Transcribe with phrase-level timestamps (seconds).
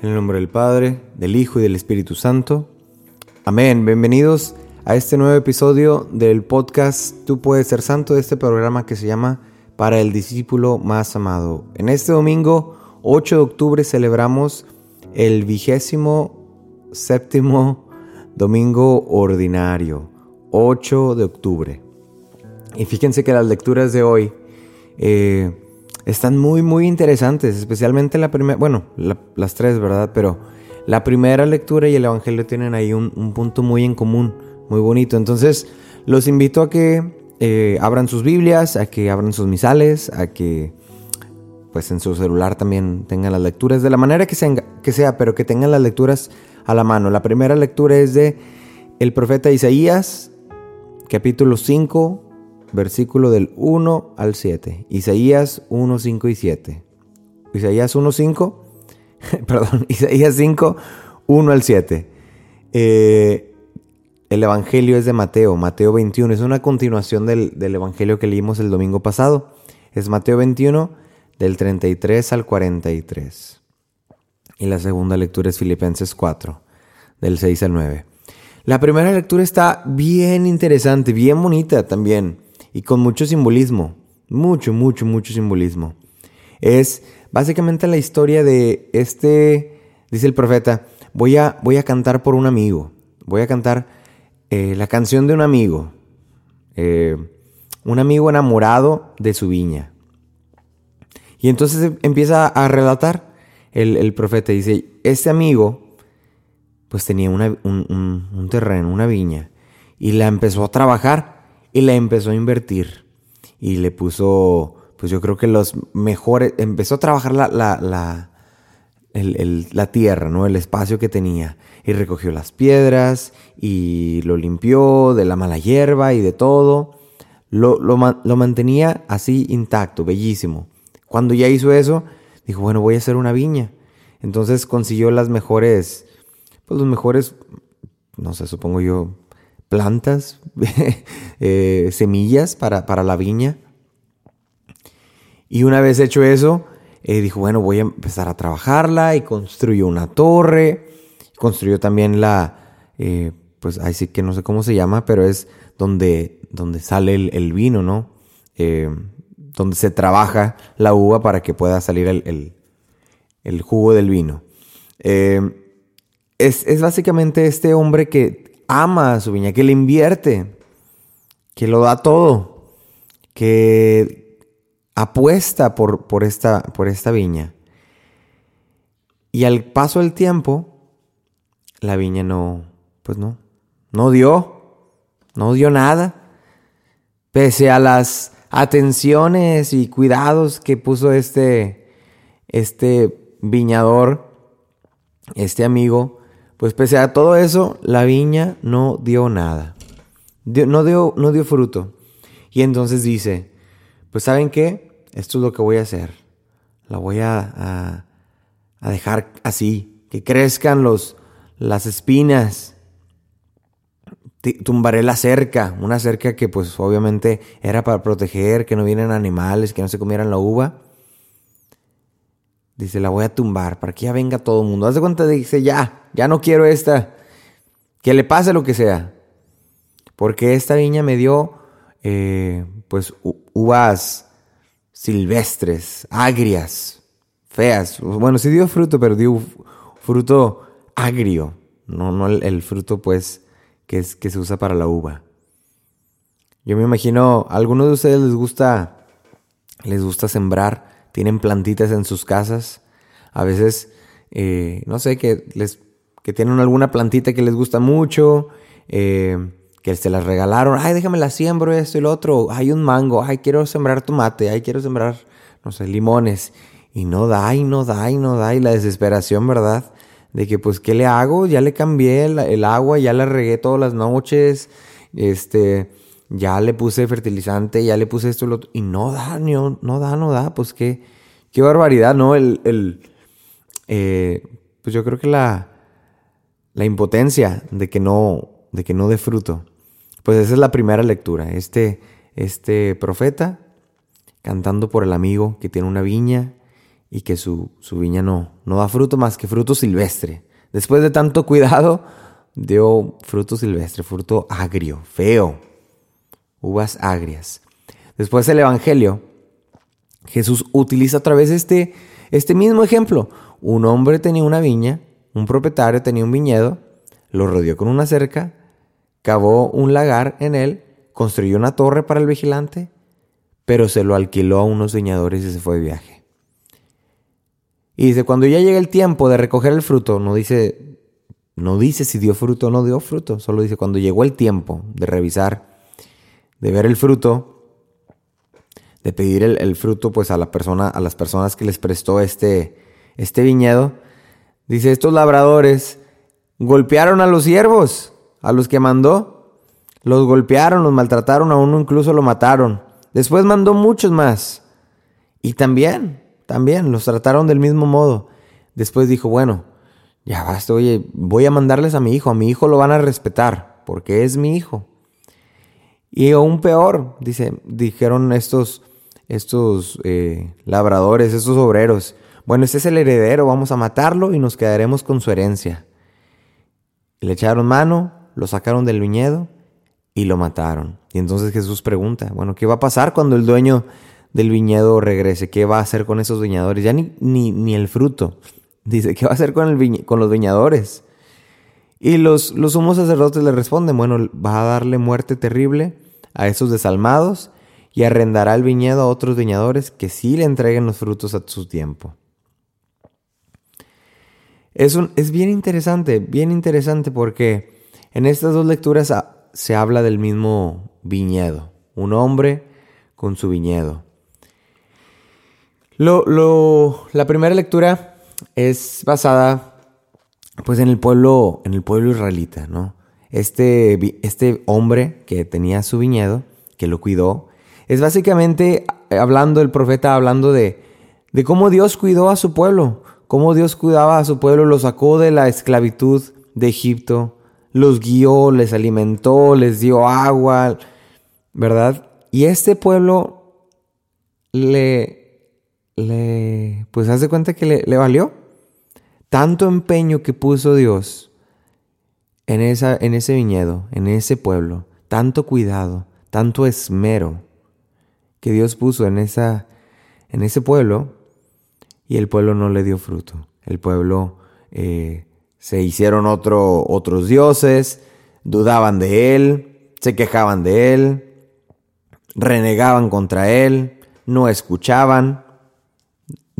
[0.00, 2.68] En el nombre del Padre, del Hijo y del Espíritu Santo.
[3.44, 3.84] Amén.
[3.84, 8.94] Bienvenidos a este nuevo episodio del podcast Tú puedes ser santo, de este programa que
[8.94, 9.40] se llama
[9.74, 11.64] Para el discípulo más amado.
[11.74, 14.66] En este domingo, 8 de octubre, celebramos
[15.14, 16.46] el vigésimo
[16.92, 17.88] séptimo
[18.36, 20.10] domingo ordinario,
[20.52, 21.82] 8 de octubre.
[22.76, 24.32] Y fíjense que las lecturas de hoy
[24.96, 25.60] eh,
[26.06, 30.10] están muy, muy interesantes, especialmente la primera, bueno, la- las tres, ¿verdad?
[30.14, 30.38] Pero
[30.86, 34.34] la primera lectura y el Evangelio tienen ahí un, un punto muy en común,
[34.70, 35.16] muy bonito.
[35.16, 35.66] Entonces,
[36.06, 37.02] los invito a que
[37.40, 40.72] eh, abran sus Biblias, a que abran sus misales, a que
[41.72, 44.34] pues en su celular también tengan las lecturas de la manera que
[44.82, 46.30] que sea, pero que tengan las lecturas
[46.64, 47.10] a la mano.
[47.10, 48.36] La primera lectura es de
[48.98, 50.30] el profeta Isaías,
[51.08, 52.22] capítulo 5,
[52.72, 54.86] versículo del 1 al 7.
[54.88, 56.82] Isaías 1, 5 y 7.
[57.54, 58.64] Isaías 1, 5,
[59.46, 60.76] perdón, Isaías 5,
[61.26, 62.06] 1 al 7.
[62.72, 63.54] Eh,
[64.30, 66.34] el Evangelio es de Mateo, Mateo 21.
[66.34, 69.50] Es una continuación del, del Evangelio que leímos el domingo pasado.
[69.92, 70.90] Es Mateo 21,
[71.38, 73.60] del 33 al 43.
[74.58, 76.60] Y la segunda lectura es Filipenses 4,
[77.20, 78.04] del 6 al 9.
[78.64, 82.38] La primera lectura está bien interesante, bien bonita también,
[82.78, 83.96] y con mucho simbolismo.
[84.28, 85.94] Mucho, mucho, mucho simbolismo.
[86.60, 89.80] Es básicamente la historia de este,
[90.12, 92.92] dice el profeta, voy a, voy a cantar por un amigo.
[93.26, 93.88] Voy a cantar
[94.50, 95.90] eh, la canción de un amigo.
[96.76, 97.16] Eh,
[97.82, 99.92] un amigo enamorado de su viña.
[101.40, 103.34] Y entonces empieza a relatar
[103.72, 104.52] el, profeta.
[104.52, 105.96] Dice, este amigo
[106.88, 109.50] pues tenía un, un- un terreno, una viña.
[109.98, 111.37] Y la empezó a trabajar
[111.72, 113.04] y la empezó a invertir.
[113.60, 118.30] Y le puso, pues yo creo que los mejores, empezó a trabajar la, la,
[119.12, 120.46] el- la tierra, ¿no?
[120.46, 121.56] El espacio que tenía.
[121.84, 126.92] Y recogió las piedras y lo limpió de la mala hierba y de todo.
[127.50, 130.68] Lo, lo lo mantenía así intacto, bellísimo.
[131.06, 132.04] Cuando ya hizo eso,
[132.46, 133.72] dijo, bueno, voy a hacer una viña.
[134.20, 136.04] Entonces consiguió las mejores,
[136.66, 137.34] pues los mejores,
[138.18, 139.14] no sé, supongo yo,
[139.68, 140.40] plantas,
[141.40, 143.58] eh, semillas para, para la viña.
[145.48, 146.64] Y una vez hecho eso,
[147.02, 150.88] eh, dijo, bueno, voy a empezar a trabajarla y construyó una torre.
[151.38, 155.48] Construyó también la, eh, pues ahí sí que no sé cómo se llama, pero es
[155.78, 158.10] donde, donde sale el, vino, ¿no?
[159.36, 162.52] Donde se trabaja la uva para que pueda salir el, el-
[163.44, 164.42] el jugo del vino.
[164.98, 170.56] Es, es básicamente este hombre que ama a su viña, que le invierte,
[171.54, 172.76] que lo da todo,
[173.34, 174.38] que
[174.94, 177.54] apuesta por, por, esta, por esta viña.
[179.32, 180.78] Y al paso del tiempo,
[181.80, 182.64] la viña no,
[183.02, 183.38] pues no,
[183.90, 184.92] no dio,
[185.34, 186.14] no dio nada.
[187.32, 191.92] Pese a las atenciones y cuidados que puso este,
[192.48, 194.28] este viñador,
[195.34, 196.17] este amigo,
[196.58, 199.74] pues pese a todo eso, la viña no dio nada.
[200.44, 201.94] No, dio, no dio fruto.
[202.50, 203.52] Y entonces dice,
[204.10, 205.04] pues ¿saben qué?
[205.14, 206.10] Esto es lo que voy a hacer.
[206.88, 208.04] La voy a,
[208.80, 211.16] a- dejar así, que crezcan los,
[211.58, 212.74] las espinas.
[214.64, 219.72] Tumbaré la cerca, una cerca que pues obviamente era para proteger, que no vienen animales,
[219.74, 220.80] que no se comieran la uva.
[222.78, 224.86] Dice, la voy a tumbar para que ya venga todo el mundo.
[224.86, 227.16] Haz de cuenta, dice, ya, ya no quiero esta.
[228.00, 229.14] Que le pase lo que sea.
[230.14, 231.54] Porque esta viña me dio,
[232.04, 233.12] eh, pues,
[233.52, 234.30] uvas
[234.92, 237.02] silvestres, agrias,
[237.48, 237.98] feas.
[238.00, 239.42] Bueno, sí dio fruto, pero dio
[240.00, 240.62] fruto
[240.94, 241.54] agrio.
[241.88, 243.42] No, no el, el fruto, pues,
[243.86, 245.22] que, es, que se usa para la uva.
[246.64, 249.04] Yo me imagino, a algunos de ustedes les gusta,
[249.82, 252.80] les gusta sembrar, tienen plantitas en sus casas.
[253.32, 253.88] A veces,
[254.30, 255.80] eh, no sé, que les,
[256.22, 258.50] que tienen alguna plantita que les gusta mucho,
[258.86, 259.36] eh,
[259.82, 260.78] que se las regalaron.
[260.78, 262.52] Ay, déjame la siembro esto y lo otro.
[262.52, 263.24] Hay un mango.
[263.24, 264.48] Ay, quiero sembrar tomate.
[264.48, 265.16] Ay, quiero sembrar,
[265.64, 266.52] no sé, limones.
[266.94, 268.54] Y no da, y no da, y no da.
[268.54, 269.92] Y la desesperación, ¿verdad?
[270.32, 271.46] de que pues, ¿qué le hago?
[271.46, 274.70] Ya le cambié el, el agua, ya la regué todas las noches,
[275.16, 275.90] este,
[276.28, 279.78] ya le puse fertilizante, ya le puse esto y lo otro, y no da, no,
[279.80, 281.02] no da, no da, pues qué,
[281.50, 282.34] qué barbaridad, ¿no?
[282.34, 283.00] El, el
[283.86, 284.42] eh,
[284.82, 285.68] pues yo creo que la,
[286.74, 289.64] la impotencia de que no, de que no dé fruto.
[290.22, 291.50] Pues esa es la primera lectura.
[291.50, 292.00] Este,
[292.36, 293.60] este profeta
[294.42, 296.54] cantando por el amigo que tiene una viña
[297.10, 300.44] y que su, su viña no, no da fruto más que fruto silvestre.
[300.72, 302.04] Después de tanto cuidado,
[302.54, 305.58] dio fruto silvestre, fruto agrio, feo,
[306.60, 307.62] uvas agrias.
[308.16, 309.20] Después el Evangelio,
[310.26, 311.94] Jesús utiliza otra vez este,
[312.30, 313.30] este mismo ejemplo.
[313.60, 315.00] Un hombre tenía una viña,
[315.34, 316.78] un propietario tenía un viñedo,
[317.30, 318.54] lo rodeó con una cerca,
[319.22, 322.90] cavó un lagar en él, construyó una torre para el vigilante,
[323.64, 326.24] pero se lo alquiló a unos viñadores y se fue de viaje.
[327.96, 331.00] Y dice, cuando ya llega el tiempo de recoger el fruto, no dice,
[331.56, 334.82] no dice si dio fruto o no dio fruto, solo dice cuando llegó el tiempo
[334.94, 335.77] de revisar,
[336.60, 337.64] de ver el fruto,
[339.02, 342.76] de pedir el, fruto pues a la persona, a las personas que les prestó este,
[343.16, 343.92] este viñedo,
[344.66, 345.98] dice, estos labradores
[346.58, 348.12] golpearon a los siervos,
[348.42, 349.60] a los que mandó,
[350.02, 352.82] los golpearon, los maltrataron, a uno incluso lo mataron.
[353.12, 354.62] Después mandó muchos más.
[355.42, 358.28] Y también, también los trataron del mismo modo.
[358.74, 359.64] Después dijo, bueno,
[360.24, 362.98] ya basta, oye, voy a mandarles a mi hijo, a mi hijo lo van a
[362.98, 364.86] respetar, porque es mi hijo.
[366.10, 368.82] Y aún peor, dice, dijeron estos,
[369.28, 372.14] estos eh, labradores, estos obreros,
[372.46, 375.84] bueno, este es el heredero, vamos a matarlo y nos quedaremos con su herencia.
[377.20, 379.48] Le echaron mano, lo sacaron del viñedo
[380.14, 380.98] y lo mataron.
[381.12, 383.84] Y entonces Jesús pregunta, bueno, ¿qué va a pasar cuando el dueño
[384.32, 385.50] del viñedo regrese?
[385.50, 386.84] ¿Qué va a hacer con esos viñadores?
[386.84, 388.38] Ya ni, ni, ni el fruto.
[388.84, 391.04] Dice, ¿qué va a hacer con, el con los viñadores?
[392.00, 395.98] Y los, los sumos sacerdotes le responden, bueno, va a darle muerte terrible
[396.34, 397.50] a esos desalmados
[397.92, 401.66] y arrendará el viñedo a otros viñadores que sí le entreguen los frutos a su
[401.66, 402.14] tiempo.
[404.74, 409.12] Es, un, es bien interesante, bien interesante porque en estas dos lecturas
[409.52, 412.68] se habla del mismo viñedo, un hombre
[413.16, 414.04] con su viñedo.
[415.96, 418.18] Lo, lo, la primera lectura
[418.54, 419.77] es basada
[420.64, 422.94] pues en el pueblo, en el pueblo israelita, ¿no?
[423.30, 426.42] Este, este hombre que tenía su viñedo,
[426.76, 427.48] que lo cuidó,
[427.86, 430.82] es básicamente hablando, el profeta hablando de,
[431.32, 435.18] de cómo Dios cuidó a su pueblo, cómo Dios cuidaba a su pueblo, lo sacó
[435.18, 436.22] de la esclavitud
[436.54, 437.36] de Egipto,
[437.72, 440.78] los guió, les alimentó, les dio agua,
[441.52, 442.08] ¿verdad?
[442.30, 443.68] Y este pueblo
[444.52, 445.50] le,
[445.96, 448.32] le pues hace cuenta que le, le valió
[449.28, 451.30] tanto empeño que puso Dios
[452.46, 457.42] en, esa, en ese viñedo, en ese pueblo, tanto cuidado, tanto esmero
[458.40, 459.66] que Dios puso en, esa,
[460.28, 461.14] en ese pueblo,
[462.06, 463.46] y el pueblo no le dio fruto.
[463.64, 464.38] El pueblo
[464.70, 465.26] eh,
[465.58, 468.02] se hicieron otro, otros dioses,
[468.44, 471.34] dudaban de él, se quejaban de él,
[472.34, 475.44] renegaban contra él, no escuchaban.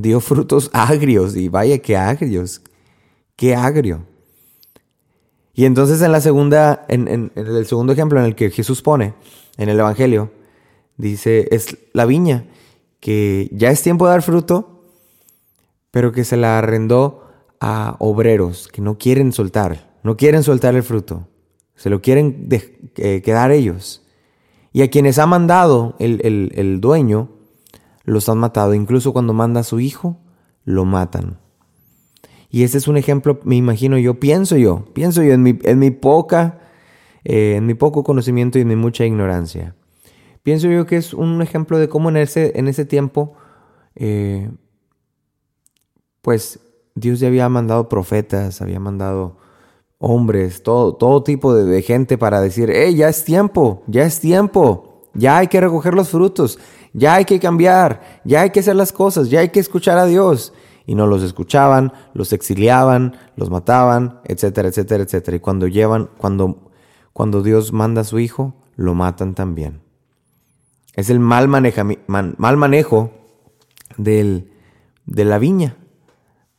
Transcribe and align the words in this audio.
Dio 0.00 0.20
frutos 0.20 0.70
agrios 0.72 1.34
y 1.36 1.48
vaya 1.48 1.78
que 1.78 1.96
agrios, 1.96 2.62
qué 3.34 3.56
agrio. 3.56 4.06
Y 5.54 5.64
entonces 5.64 6.00
en 6.02 6.12
la 6.12 6.20
segunda, 6.20 6.86
en, 6.86 7.32
el 7.34 7.66
segundo 7.66 7.92
ejemplo 7.92 8.20
en 8.20 8.26
el 8.26 8.36
que 8.36 8.50
Jesús 8.50 8.80
pone 8.80 9.14
en 9.56 9.68
el 9.68 9.80
Evangelio, 9.80 10.30
dice, 10.96 11.48
es 11.50 11.76
la 11.92 12.06
viña, 12.06 12.44
que 13.00 13.48
ya 13.50 13.72
es 13.72 13.82
tiempo 13.82 14.06
de 14.06 14.12
dar 14.12 14.22
fruto, 14.22 14.84
pero 15.90 16.12
que 16.12 16.22
se 16.22 16.36
la 16.36 16.58
arrendó 16.58 17.24
a 17.58 17.96
obreros 17.98 18.68
que 18.68 18.80
no 18.80 18.98
quieren 18.98 19.32
soltar, 19.32 19.98
no 20.04 20.16
quieren 20.16 20.44
soltar 20.44 20.76
el 20.76 20.84
fruto, 20.84 21.26
se 21.74 21.90
lo 21.90 22.00
quieren 22.00 22.48
eh, 22.96 23.20
quedar 23.22 23.50
ellos. 23.50 24.04
Y 24.72 24.82
a 24.82 24.90
quienes 24.90 25.18
ha 25.18 25.26
mandado 25.26 25.96
el, 25.98 26.20
el, 26.54 26.80
dueño, 26.80 27.30
los 28.08 28.28
han 28.28 28.38
matado. 28.38 28.74
Incluso 28.74 29.12
cuando 29.12 29.32
manda 29.32 29.60
a 29.60 29.64
su 29.64 29.80
hijo, 29.80 30.18
lo 30.64 30.84
matan. 30.84 31.38
Y 32.50 32.62
ese 32.62 32.78
es 32.78 32.88
un 32.88 32.96
ejemplo, 32.96 33.40
me 33.44 33.56
imagino 33.56 33.98
yo, 33.98 34.18
pienso 34.18 34.56
yo, 34.56 34.86
pienso 34.94 35.22
yo 35.22 35.34
en 35.34 35.42
mi, 35.42 35.58
en 35.62 35.78
mi 35.78 35.90
poca, 35.90 36.60
eh, 37.24 37.56
en 37.56 37.66
mi 37.66 37.74
poco 37.74 38.04
conocimiento 38.04 38.58
y 38.58 38.62
en 38.62 38.68
mi 38.68 38.76
mucha 38.76 39.04
ignorancia. 39.04 39.74
Pienso 40.42 40.68
yo 40.68 40.86
que 40.86 40.96
es 40.96 41.12
un 41.12 41.42
ejemplo 41.42 41.78
de 41.78 41.88
cómo 41.88 42.08
en 42.08 42.16
ese, 42.16 42.58
en 42.58 42.68
ese 42.68 42.86
tiempo 42.86 43.34
eh, 43.96 44.50
pues 46.22 46.60
Dios 46.94 47.20
ya 47.20 47.28
había 47.28 47.48
mandado 47.48 47.88
profetas, 47.88 48.62
había 48.62 48.80
mandado 48.80 49.36
hombres, 49.98 50.62
todo, 50.62 50.94
todo 50.94 51.22
tipo 51.22 51.54
de, 51.54 51.82
gente 51.82 52.16
para 52.16 52.40
decir, 52.40 52.70
hey, 52.72 52.94
ya 52.94 53.08
es 53.08 53.24
tiempo, 53.24 53.82
ya 53.86 54.04
es 54.04 54.20
tiempo, 54.20 55.08
ya 55.14 55.38
hay 55.38 55.48
que 55.48 55.60
recoger 55.60 55.94
los 55.94 56.10
frutos, 56.10 56.58
ya 56.92 57.14
hay 57.14 57.24
que 57.24 57.40
cambiar, 57.40 58.20
ya 58.24 58.42
hay 58.42 58.50
que 58.50 58.60
hacer 58.60 58.76
las 58.76 58.92
cosas, 58.92 59.30
ya 59.30 59.40
hay 59.40 59.50
que 59.50 59.60
escuchar 59.60 59.98
a 59.98 60.06
Dios. 60.06 60.52
Y 60.86 60.94
no 60.94 61.06
los 61.06 61.22
escuchaban, 61.22 61.92
los 62.14 62.32
exiliaban, 62.32 63.16
los 63.36 63.50
mataban, 63.50 64.20
etcétera, 64.24 64.68
etcétera, 64.68 65.02
etcétera. 65.02 65.36
Y 65.36 65.40
cuando 65.40 65.66
llevan, 65.66 66.08
cuando, 66.16 66.70
cuando 67.12 67.42
Dios 67.42 67.72
manda 67.72 68.00
a 68.00 68.04
su 68.04 68.18
hijo, 68.18 68.54
lo 68.74 68.94
matan 68.94 69.34
también. 69.34 69.82
Es 70.94 71.10
el 71.10 71.20
mal, 71.20 71.46
maneja, 71.46 71.84
mal 72.06 72.56
manejo 72.56 73.10
del, 73.98 74.50
de 75.04 75.24
la 75.26 75.38
viña. 75.38 75.76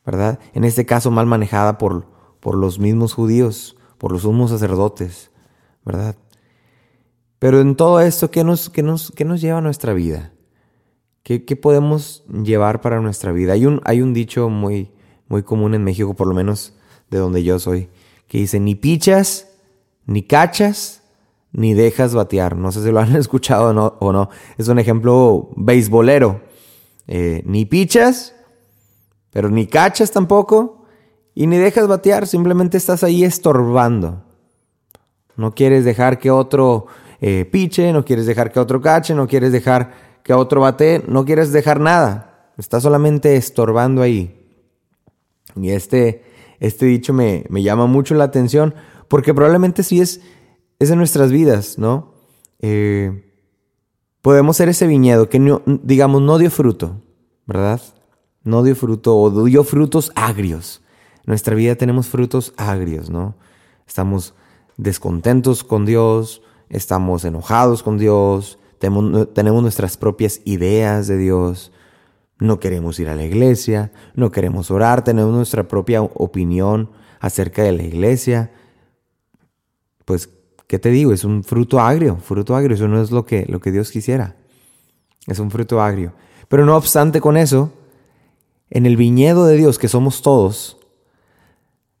¿verdad? 0.04 0.38
En 0.54 0.64
este 0.64 0.86
caso 0.86 1.10
mal 1.10 1.26
manejada 1.26 1.78
por, 1.78 2.06
por 2.40 2.56
los 2.56 2.78
mismos 2.78 3.14
judíos, 3.14 3.76
por 3.98 4.12
los 4.12 4.22
sumos 4.22 4.50
sacerdotes, 4.50 5.30
¿verdad? 5.84 6.16
Pero 7.40 7.60
en 7.60 7.74
todo 7.74 8.00
esto, 8.00 8.30
¿qué 8.30 8.44
nos, 8.44 8.70
qué 8.70 8.84
nos, 8.84 9.10
qué 9.10 9.24
nos 9.24 9.40
lleva 9.40 9.58
a 9.58 9.62
nuestra 9.62 9.94
vida? 9.94 10.32
¿Qué, 11.24 11.44
¿Qué, 11.44 11.56
podemos 11.56 12.22
llevar 12.28 12.80
para 12.82 13.00
nuestra 13.00 13.32
vida? 13.32 13.54
Hay 13.54 13.66
un, 13.66 13.80
hay 13.84 14.02
un 14.02 14.14
dicho 14.14 14.48
muy, 14.50 14.92
muy 15.26 15.42
común 15.42 15.74
en 15.74 15.82
México, 15.82 16.14
por 16.14 16.28
lo 16.28 16.34
menos 16.34 16.74
de 17.10 17.18
donde 17.18 17.42
yo 17.42 17.58
soy, 17.58 17.88
que 18.28 18.38
dice, 18.38 18.60
ni 18.60 18.74
pichas, 18.74 19.48
ni 20.04 20.22
cachas, 20.22 21.02
ni 21.50 21.72
dejas 21.72 22.14
batear. 22.14 22.56
No 22.56 22.72
sé 22.72 22.84
si 22.84 22.92
lo 22.92 23.00
han 23.00 23.16
escuchado 23.16 23.96
o 24.00 24.12
no. 24.12 24.28
Es 24.58 24.68
un 24.68 24.78
ejemplo 24.78 25.48
beisbolero. 25.56 26.42
Eh, 27.06 27.42
ni 27.46 27.64
pichas, 27.64 28.34
pero 29.30 29.48
ni 29.48 29.66
cachas 29.66 30.10
tampoco, 30.10 30.84
y 31.34 31.46
ni 31.46 31.56
dejas 31.56 31.88
batear, 31.88 32.26
simplemente 32.26 32.76
estás 32.76 33.02
ahí 33.02 33.24
estorbando. 33.24 34.24
No 35.36 35.54
quieres 35.54 35.84
dejar 35.84 36.18
que 36.18 36.30
otro 36.30 36.86
eh, 37.20 37.44
piche, 37.44 37.92
no 37.92 38.04
quieres 38.04 38.26
dejar 38.26 38.52
que 38.52 38.60
otro 38.60 38.80
cache, 38.80 39.14
no 39.14 39.26
quieres 39.26 39.52
dejar 39.52 39.92
que 40.22 40.32
otro 40.32 40.60
bate, 40.60 41.04
no 41.06 41.24
quieres 41.24 41.52
dejar 41.52 41.80
nada. 41.80 42.52
Estás 42.56 42.82
solamente 42.82 43.36
estorbando 43.36 44.02
ahí. 44.02 44.36
Y 45.56 45.70
este, 45.70 46.24
este 46.60 46.86
dicho 46.86 47.12
me, 47.12 47.44
me 47.48 47.62
llama 47.62 47.86
mucho 47.86 48.14
la 48.14 48.24
atención 48.24 48.74
porque 49.08 49.34
probablemente 49.34 49.82
sí 49.82 50.00
es, 50.00 50.20
es 50.78 50.90
en 50.90 50.98
nuestras 50.98 51.32
vidas, 51.32 51.78
¿no? 51.78 52.14
Eh, 52.60 53.32
podemos 54.22 54.56
ser 54.56 54.68
ese 54.68 54.86
viñedo 54.86 55.28
que, 55.28 55.38
no, 55.38 55.62
digamos, 55.66 56.22
no 56.22 56.38
dio 56.38 56.50
fruto, 56.50 57.02
¿verdad? 57.46 57.80
No 58.44 58.62
dio 58.62 58.76
fruto 58.76 59.16
o 59.18 59.44
dio 59.44 59.64
frutos 59.64 60.12
agrios. 60.14 60.82
Nuestra 61.26 61.54
vida 61.54 61.74
tenemos 61.76 62.08
frutos 62.08 62.54
agrios, 62.56 63.10
¿no? 63.10 63.34
Estamos 63.86 64.34
descontentos 64.76 65.64
con 65.64 65.84
Dios, 65.86 66.42
estamos 66.70 67.24
enojados 67.24 67.82
con 67.82 67.98
Dios, 67.98 68.58
tenemos, 68.78 69.62
nuestras 69.62 69.96
propias 69.98 70.40
ideas 70.44 71.06
de 71.06 71.18
Dios, 71.18 71.72
no 72.38 72.58
queremos 72.58 72.98
ir 72.98 73.10
a 73.10 73.14
la 73.14 73.24
iglesia, 73.24 73.92
no 74.14 74.30
queremos 74.30 74.70
orar, 74.70 75.04
tenemos 75.04 75.34
nuestra 75.34 75.68
propia 75.68 76.00
opinión 76.00 76.90
acerca 77.20 77.62
de 77.62 77.72
la 77.72 77.82
iglesia. 77.82 78.50
Pues, 80.06 80.30
¿qué 80.66 80.78
te 80.78 80.88
digo? 80.88 81.12
Es 81.12 81.24
un 81.24 81.44
fruto 81.44 81.78
agrio, 81.78 82.16
fruto 82.16 82.56
agrio, 82.56 82.74
eso 82.74 82.88
no 82.88 83.02
es 83.02 83.10
lo 83.10 83.26
que, 83.26 83.44
lo 83.46 83.60
que 83.60 83.72
Dios 83.72 83.90
quisiera. 83.90 84.36
Es 85.26 85.38
un 85.38 85.50
fruto 85.50 85.82
agrio. 85.82 86.14
Pero 86.48 86.64
no 86.64 86.74
obstante 86.76 87.20
con 87.20 87.36
eso, 87.36 87.70
en 88.70 88.86
el 88.86 88.96
viñedo 88.96 89.44
de 89.44 89.56
Dios, 89.56 89.78
que 89.78 89.88
somos 89.88 90.22
todos, 90.22 90.78